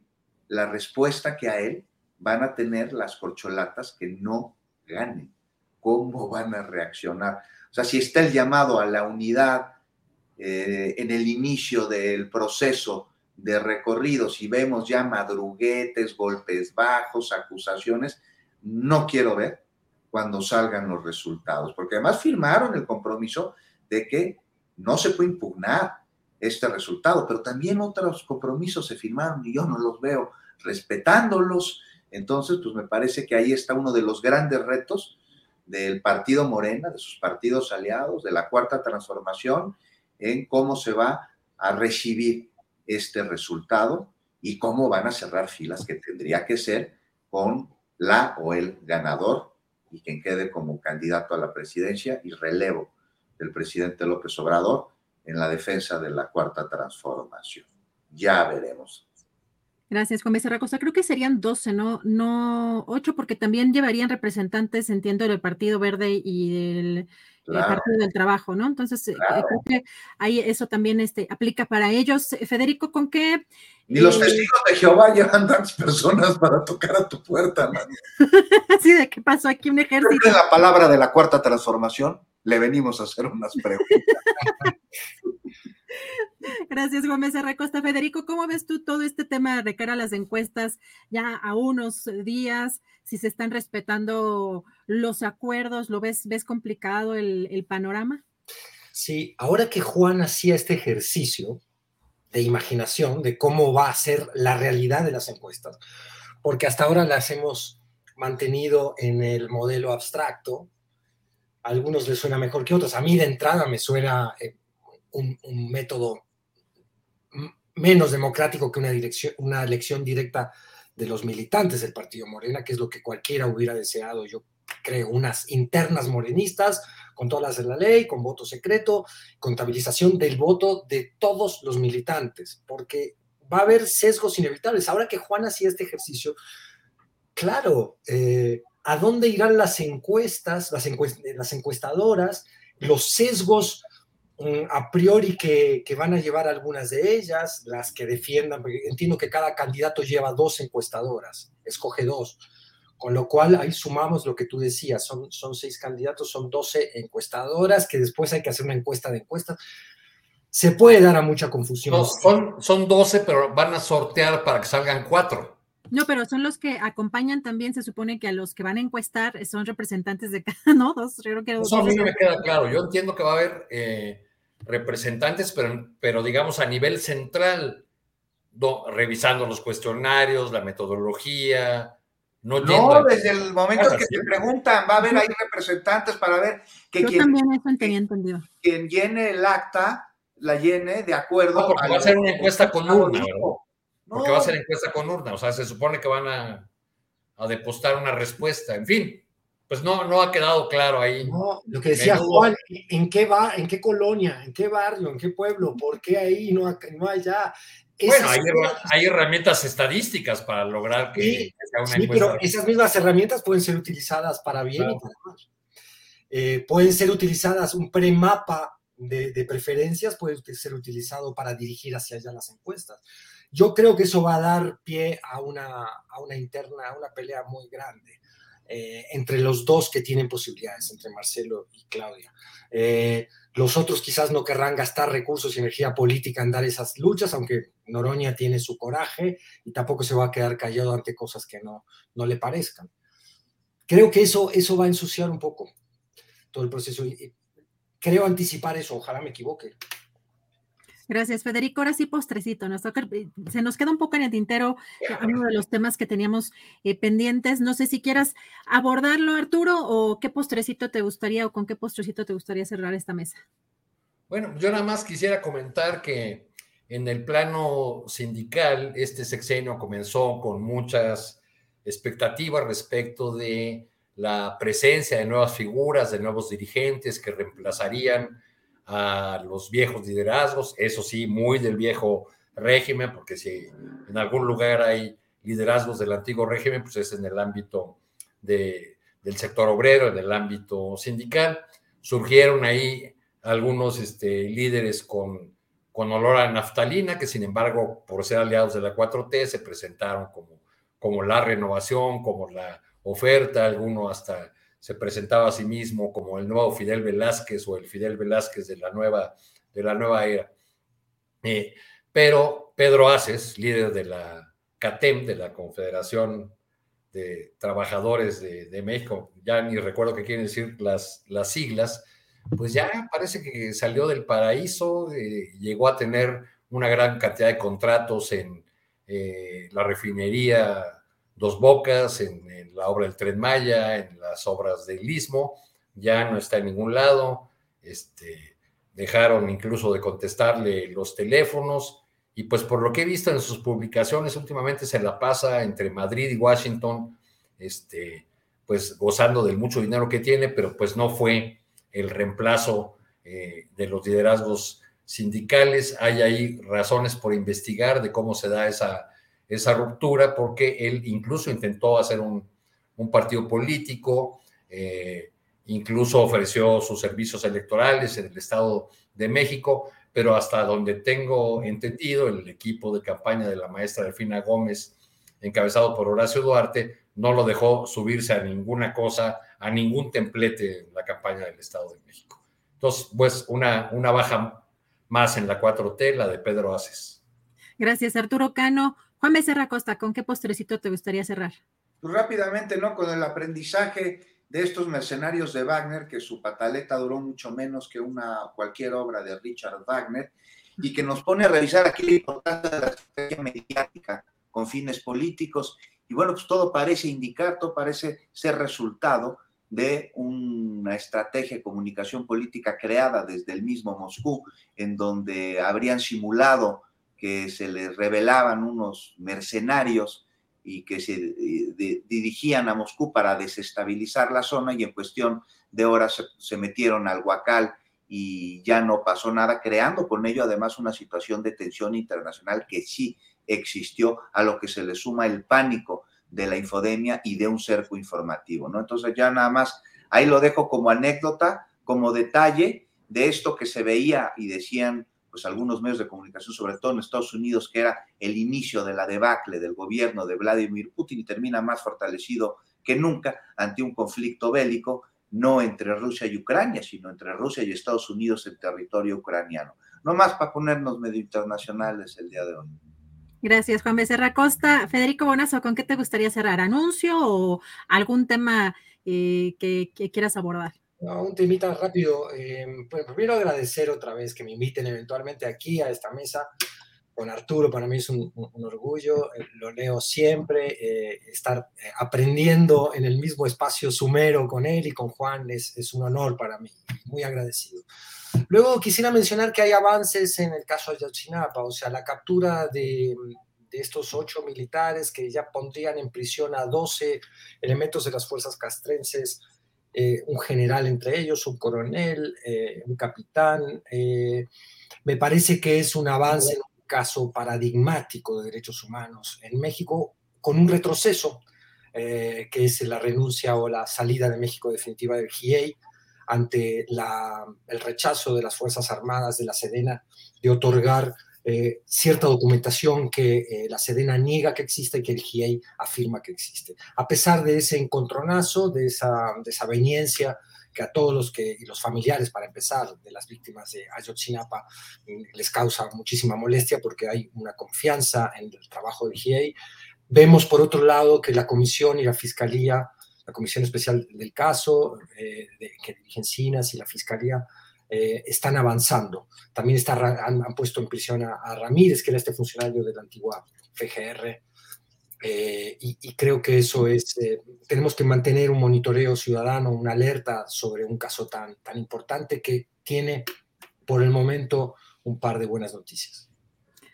[0.48, 1.86] la respuesta que a él
[2.18, 4.56] van a tener las corcholatas que no
[4.88, 5.32] ganen.
[5.80, 7.44] ¿Cómo van a reaccionar?
[7.70, 9.74] O sea, si está el llamado a la unidad
[10.38, 18.22] eh, en el inicio del proceso de recorrido, si vemos ya madruguetes, golpes bajos, acusaciones,
[18.62, 19.64] no quiero ver
[20.10, 23.56] cuando salgan los resultados, porque además firmaron el compromiso
[23.90, 24.40] de que
[24.78, 25.98] no se puede impugnar
[26.40, 30.32] este resultado, pero también otros compromisos se firmaron y yo no los veo
[30.64, 31.82] respetándolos.
[32.12, 35.18] Entonces, pues me parece que ahí está uno de los grandes retos
[35.68, 39.76] del partido Morena, de sus partidos aliados, de la cuarta transformación,
[40.18, 42.52] en cómo se va a recibir
[42.88, 44.12] este resultado
[44.42, 46.98] y cómo van a cerrar filas que tendría que ser
[47.30, 49.56] con la o el ganador
[49.92, 52.92] y quien quede como candidato a la presidencia y relevo
[53.38, 54.90] del presidente López Obrador
[55.26, 57.66] en la defensa de la cuarta transformación.
[58.12, 59.08] Ya veremos.
[59.90, 60.80] Gracias, Juan Becerra Costa.
[60.80, 66.22] Creo que serían 12, no, no 8, porque también llevarían representantes, entiendo, del Partido Verde
[66.24, 67.08] y del eh,
[67.46, 68.68] Partido del Trabajo, ¿no?
[68.68, 69.16] Entonces, eh,
[69.48, 69.84] creo que
[70.18, 72.36] ahí eso también este, aplica para ellos.
[72.46, 73.46] Federico, ¿con qué?
[73.88, 77.88] Ni los eh, testigos de Jehová llevan tantas personas para tocar a tu puerta, man.
[78.82, 80.18] sí, ¿de qué pasó aquí un ejército?
[80.22, 83.88] Creo la palabra de la cuarta transformación le venimos a hacer unas preguntas.
[86.70, 87.82] Gracias, Gómez Costa.
[87.82, 90.80] Federico, ¿cómo ves tú todo este tema de cara a las encuestas
[91.10, 92.82] ya a unos días?
[93.04, 98.26] Si se están respetando los acuerdos, ¿lo ves, ves complicado el, el panorama?
[98.92, 101.62] Sí, ahora que Juan hacía este ejercicio
[102.32, 105.78] de imaginación de cómo va a ser la realidad de las encuestas,
[106.42, 107.82] porque hasta ahora las hemos
[108.16, 110.70] mantenido en el modelo abstracto,
[111.64, 112.96] a algunos les suena mejor que otros.
[112.96, 114.58] A mí de entrada me suena eh,
[115.12, 115.38] un,
[115.72, 116.27] método
[117.78, 120.52] menos democrático que una, dirección, una elección directa
[120.96, 124.44] de los militantes del partido Morena, que es lo que cualquiera hubiera deseado, yo
[124.84, 126.82] creo, unas internas morenistas,
[127.14, 129.06] con todas las de la ley, con voto secreto,
[129.40, 133.16] contabilización del voto de todos los militantes, porque
[133.52, 134.88] va a haber sesgos inevitables.
[134.88, 136.36] Ahora que Juan hacía este ejercicio,
[137.34, 140.88] claro, eh, ¿a dónde irán las encuestas, las,
[141.36, 142.46] las encuestadoras,
[142.80, 143.84] los sesgos
[144.70, 149.18] a priori que, que, van a llevar algunas de ellas, las que defiendan, porque entiendo
[149.18, 152.38] que cada candidato lleva dos encuestadoras, escoge dos,
[152.98, 156.92] con lo cual ahí sumamos lo que tú decías, son, son seis candidatos, son doce
[157.00, 159.58] encuestadoras, que después hay que hacer una encuesta de encuestas.
[160.50, 162.06] Se puede dar a mucha confusión.
[162.06, 165.58] son, son 12, pero van a sortear para que salgan cuatro.
[165.90, 168.82] No, pero son los que acompañan también, se supone que a los que van a
[168.82, 170.94] encuestar son representantes de cada, ¿no?
[170.94, 172.70] Dos, creo que Eso a mí no me queda claro.
[172.70, 174.27] Yo entiendo que va a haber eh,
[174.66, 177.86] representantes, pero, pero digamos a nivel central,
[178.92, 181.98] revisando los cuestionarios, la metodología.
[182.42, 186.62] No, no desde el momento que te preguntan, va a haber ahí representantes para ver
[186.90, 188.42] que Yo también eso tenía entendido.
[188.62, 191.62] Quien llene el acta, la llene de acuerdo.
[191.62, 193.22] No, porque va a ser una encuesta con urna,
[194.08, 196.70] porque va a ser encuesta con urna, o sea, se supone que van a,
[197.38, 199.24] a depositar una respuesta, en fin,
[199.68, 201.26] pues no, no ha quedado claro ahí.
[201.30, 205.18] No, lo que decía Juan, ¿en qué va, en qué colonia, en qué barrio, en
[205.18, 207.54] qué pueblo, por qué ahí no, no allá?
[208.00, 208.40] Bueno, hay,
[208.92, 213.76] hay, herramientas estadísticas para lograr que, sea una sí, pero esas mismas herramientas pueden ser
[213.76, 215.38] utilizadas para bien y para mal.
[216.30, 222.18] Eh, pueden ser utilizadas un premapa de, de preferencias, puede ser utilizado para dirigir hacia
[222.18, 223.02] allá las encuestas.
[223.50, 227.10] Yo creo que eso va a dar pie a una, a una interna, a una
[227.14, 228.20] pelea muy grande
[228.70, 232.34] eh, entre los dos que tienen posibilidades, entre Marcelo y Claudia.
[232.70, 237.34] Eh, los otros quizás no querrán gastar recursos y energía política en dar esas luchas,
[237.34, 241.60] aunque Noroña tiene su coraje y tampoco se va a quedar callado ante cosas que
[241.62, 242.92] no, no le parezcan.
[243.86, 245.74] Creo que eso, eso va a ensuciar un poco
[246.52, 247.04] todo el proceso.
[248.00, 249.76] Creo anticipar eso, ojalá me equivoque.
[251.08, 251.82] Gracias, Federico.
[251.82, 252.68] Ahora sí, postrecito.
[252.68, 254.76] Nos eh, se nos queda un poco en el tintero
[255.24, 256.52] uno de los temas que teníamos
[256.84, 257.62] eh, pendientes.
[257.62, 258.36] No sé si quieras
[258.66, 263.14] abordarlo, Arturo, o qué postrecito te gustaría o con qué postrecito te gustaría cerrar esta
[263.14, 263.38] mesa.
[264.28, 266.48] Bueno, yo nada más quisiera comentar que
[266.90, 271.42] en el plano sindical, este sexenio comenzó con muchas
[271.86, 278.42] expectativas respecto de la presencia de nuevas figuras, de nuevos dirigentes que reemplazarían
[278.88, 283.68] a los viejos liderazgos, eso sí, muy del viejo régimen, porque si
[284.10, 287.98] en algún lugar hay liderazgos del antiguo régimen, pues es en el ámbito
[288.42, 291.60] de, del sector obrero, en el ámbito sindical.
[292.00, 293.14] Surgieron ahí
[293.44, 295.54] algunos este, líderes con,
[295.92, 300.28] con olor a naftalina, que sin embargo, por ser aliados de la 4T, se presentaron
[300.34, 300.62] como,
[300.98, 304.54] como la renovación, como la oferta, alguno hasta
[304.88, 308.78] se presentaba a sí mismo como el nuevo Fidel Velázquez o el Fidel Velázquez de
[308.78, 309.36] la nueva,
[309.74, 310.50] de la nueva era.
[311.44, 311.76] Eh,
[312.10, 316.54] pero Pedro Aces, líder de la CATEM, de la Confederación
[317.12, 322.06] de Trabajadores de, México, ya ni recuerdo qué quieren decir las, las siglas,
[322.56, 327.58] pues ya parece que salió del paraíso, eh, llegó a tener una gran cantidad de
[327.58, 328.64] contratos en
[329.06, 330.97] eh, la refinería
[331.38, 335.56] Dos Bocas, en, la obra del Tren Maya, en las obras del Istmo,
[335.96, 337.50] ya no está en ningún lado,
[337.82, 338.56] este,
[338.94, 342.04] dejaron incluso de contestarle los teléfonos,
[342.36, 345.90] y pues por lo que he visto en sus publicaciones últimamente se la pasa entre
[345.90, 347.18] Madrid y Washington,
[347.58, 348.28] este,
[348.68, 351.60] pues gozando del mucho dinero que tiene, pero pues no fue
[351.92, 355.98] el reemplazo eh, de los liderazgos sindicales.
[356.00, 359.10] Hay ahí razones por investigar de cómo se da esa
[359.48, 362.48] esa ruptura porque él incluso intentó hacer un,
[363.12, 365.32] partido político, eh,
[365.66, 372.28] incluso ofreció sus servicios electorales en el Estado de México, pero hasta donde tengo entendido,
[372.28, 374.98] el equipo de campaña de la maestra Delfina Gómez,
[375.42, 380.94] encabezado por Horacio Duarte, no lo dejó subirse a ninguna cosa, a ningún templete en
[380.94, 382.44] la campaña del Estado de México.
[382.74, 384.64] Entonces, pues una, una baja
[385.10, 387.24] más en la 4T, la de Pedro Aces.
[387.78, 388.98] Gracias, Arturo Cano.
[389.20, 391.54] Juan Becerra Costa, ¿con qué postrecito te gustaría cerrar?
[392.00, 392.96] Pues rápidamente, ¿no?
[392.96, 398.00] Con el aprendizaje de estos mercenarios de Wagner, que su pataleta duró mucho menos que
[398.00, 400.32] una cualquier obra de Richard Wagner,
[400.78, 405.00] y que nos pone a revisar aquí la importancia de la estrategia mediática con fines
[405.00, 405.78] políticos.
[406.08, 409.40] Y bueno, pues todo parece indicar, todo parece ser resultado
[409.70, 414.44] de una estrategia de comunicación política creada desde el mismo Moscú,
[414.76, 416.84] en donde habrían simulado
[417.18, 420.28] que se les revelaban unos mercenarios
[420.64, 421.16] y que se
[422.08, 425.42] dirigían a Moscú para desestabilizar la zona y en cuestión
[425.72, 427.74] de horas se, metieron al Huacal
[428.08, 432.82] y ya no pasó nada, creando con ello además una situación de tensión internacional que
[432.82, 437.48] sí existió, a lo que se le suma el pánico de la infodemia y de
[437.48, 438.80] un cerco informativo, ¿no?
[438.80, 443.84] Entonces ya nada más, ahí lo dejo como anécdota, como detalle de esto que se
[443.84, 445.08] veía y decían
[445.38, 448.96] pues algunos medios de comunicación, sobre todo en Estados Unidos, que era el inicio de
[448.96, 453.94] la debacle del gobierno de Vladimir Putin y termina más fortalecido que nunca ante un
[453.94, 459.18] conflicto bélico, no entre Rusia y Ucrania, sino entre Rusia y Estados Unidos en territorio
[459.18, 459.76] ucraniano.
[460.04, 462.68] No más para ponernos medio internacionales el día de hoy.
[463.44, 464.88] Gracias, Juan Becerra Costa.
[464.88, 466.62] Federico Bonazo, ¿con qué te gustaría cerrar?
[466.62, 468.76] ¿Anuncio o algún tema
[469.06, 470.74] eh, que, quieras abordar?
[471.00, 472.34] Un temita rápido.
[472.34, 476.48] Eh, pues, primero agradecer otra vez que me inviten eventualmente aquí a esta mesa
[477.14, 477.70] con Arturo.
[477.70, 478.32] Para mí es un,
[478.64, 480.78] orgullo, eh, lo leo siempre.
[481.32, 481.70] estar
[482.00, 486.36] aprendiendo en el mismo espacio sumero con él y con Juan es, es un honor
[486.38, 486.72] para mí.
[487.06, 487.84] Muy agradecido.
[488.50, 492.68] Luego quisiera mencionar que hay avances en el caso de Ayotzinapa, o sea, la captura
[492.68, 493.16] de,
[493.70, 497.22] estos ocho militares que ya pondrían en prisión a 12
[497.62, 499.42] elementos de las fuerzas castrenses,
[500.00, 503.82] eh, un general entre ellos, un coronel, eh, un capitán.
[503.90, 504.48] Eh,
[505.06, 510.14] me parece que es un avance en un caso paradigmático de derechos humanos en México,
[510.40, 511.40] con un retroceso,
[511.92, 515.76] que es la renuncia o la salida de México definitiva del GIEI
[516.28, 520.06] ante el rechazo de las Fuerzas Armadas de la Sedena
[520.40, 521.16] de otorgar
[521.50, 526.22] eh, cierta documentación que eh, la Sedena niega que existe y que el GIEI afirma
[526.22, 526.76] que existe.
[526.98, 530.38] A pesar de ese encontronazo, de esa desaveniencia
[530.74, 534.68] que a todos los que, los familiares, para empezar, de las víctimas de Ayotzinapa,
[535.08, 539.56] mm, les causa muchísima molestia porque hay una confianza en el trabajo del GIEI.
[540.10, 542.92] Vemos, por otro lado, que la Comisión y la Fiscalía
[543.26, 547.46] la Comisión Especial del Caso, eh, de, que dirigen CINAS y la Fiscalía,
[547.90, 549.28] eh, están avanzando.
[549.54, 549.94] También está,
[550.26, 554.42] han, puesto en prisión a, Ramírez, que era este funcionario de la antigua FGR,
[555.24, 557.16] eh, y, creo que eso es,
[557.68, 562.68] tenemos que mantener un monitoreo ciudadano, una alerta sobre un caso tan, tan importante que
[562.84, 563.26] tiene
[563.86, 566.30] por el momento un par de buenas noticias.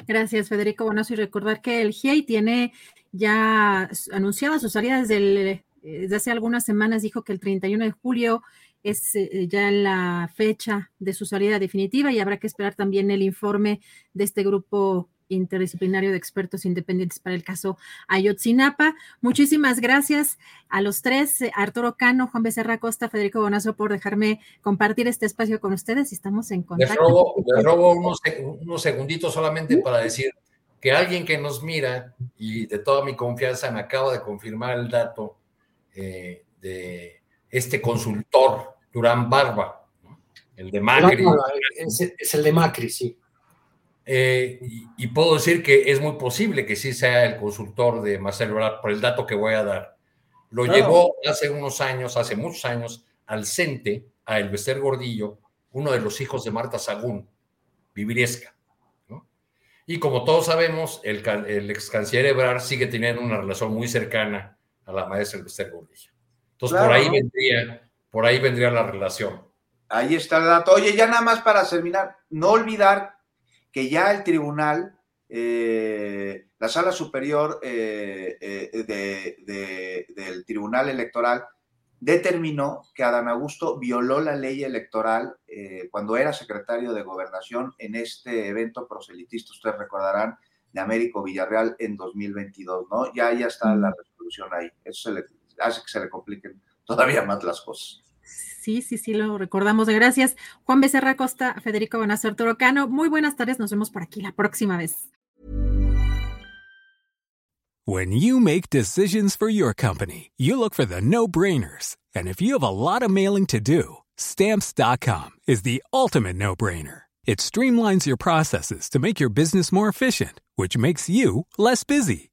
[0.08, 1.14] Gracias, Federico Bonazo.
[1.14, 2.72] Y recordar que el GIEI tiene
[3.12, 7.92] ya anunciada su salida desde eh, desde hace algunas semanas dijo que el 31 de
[7.92, 8.42] julio
[8.84, 13.22] es eh, ya la fecha de su salida definitiva y habrá que esperar también el
[13.22, 13.82] informe
[14.14, 17.78] de este grupo interdisciplinario de expertos independientes para el caso
[18.08, 18.96] Ayotzinapa.
[19.22, 20.38] Muchísimas gracias
[20.70, 25.26] a los tres, eh, Arturo Cano, Juan Becerra Costa, Federico Bonazo, por dejarme compartir este
[25.26, 26.94] espacio con ustedes y estamos en contacto.
[26.94, 28.20] Les robo, unos,
[28.62, 30.32] unos, segunditos solamente para decir
[30.80, 34.90] que alguien que nos mira y de toda mi confianza me acaba de confirmar el
[34.90, 35.38] dato
[35.96, 39.86] eh, de este consultor, Durán Barba,
[40.56, 41.26] el de Macri.
[41.76, 43.18] Es, el de Macri, sí.
[44.06, 44.60] Eh,
[44.98, 48.82] y, puedo decir que es muy posible que sí sea el consultor de Marcelo Ebrard
[48.82, 49.98] por el dato que voy a dar.
[50.52, 55.40] Lo llevó hace unos años, hace muchos años, al CENTE, a Elvester Gordillo,
[55.72, 57.28] uno de los hijos de Marta Sagún,
[57.96, 58.54] Viviriesca.
[59.86, 64.58] Y como todos sabemos, el, el ex canciller Ebrard sigue teniendo una relación muy cercana
[64.86, 66.12] a la maestra Esther Gordillo.
[66.54, 67.83] Entonces, por ahí vendría,
[68.14, 69.42] por ahí vendría la relación.
[69.90, 70.74] Ahí está el dato.
[70.74, 73.16] Oye, ya nada más para terminar, no olvidar
[73.72, 81.44] que ya el tribunal, eh, la sala superior eh, eh, del tribunal electoral
[82.00, 85.36] determinó que Adán Augusto violó la ley electoral
[85.90, 90.38] cuando era secretario de gobernación en este evento proselitista, ustedes recordarán,
[90.72, 93.12] de Américo Villarreal en 2022, ¿no?
[93.16, 94.70] Ya, ya está la resolución ahí.
[94.84, 95.26] Eso se le,
[95.60, 98.02] hace que se le compliquen todavía más las cosas.
[98.24, 99.90] Sí, sí, sí, lo recordamos.
[99.90, 100.38] Gracias.
[100.64, 102.88] Juan Becerra Costa, Federico Bonazo, Arturo Cano.
[102.88, 103.60] Muy buenas tardes.
[103.60, 105.10] Nos vemos por aquí la próxima vez.
[107.86, 111.98] When you make decisions for your company, you look for the no-brainers.
[112.16, 117.02] And if you have a lot of mailing to do, stamps.com is the ultimate no-brainer.
[117.26, 122.33] It streamlines your processes to make your business more efficient, which makes you less busy.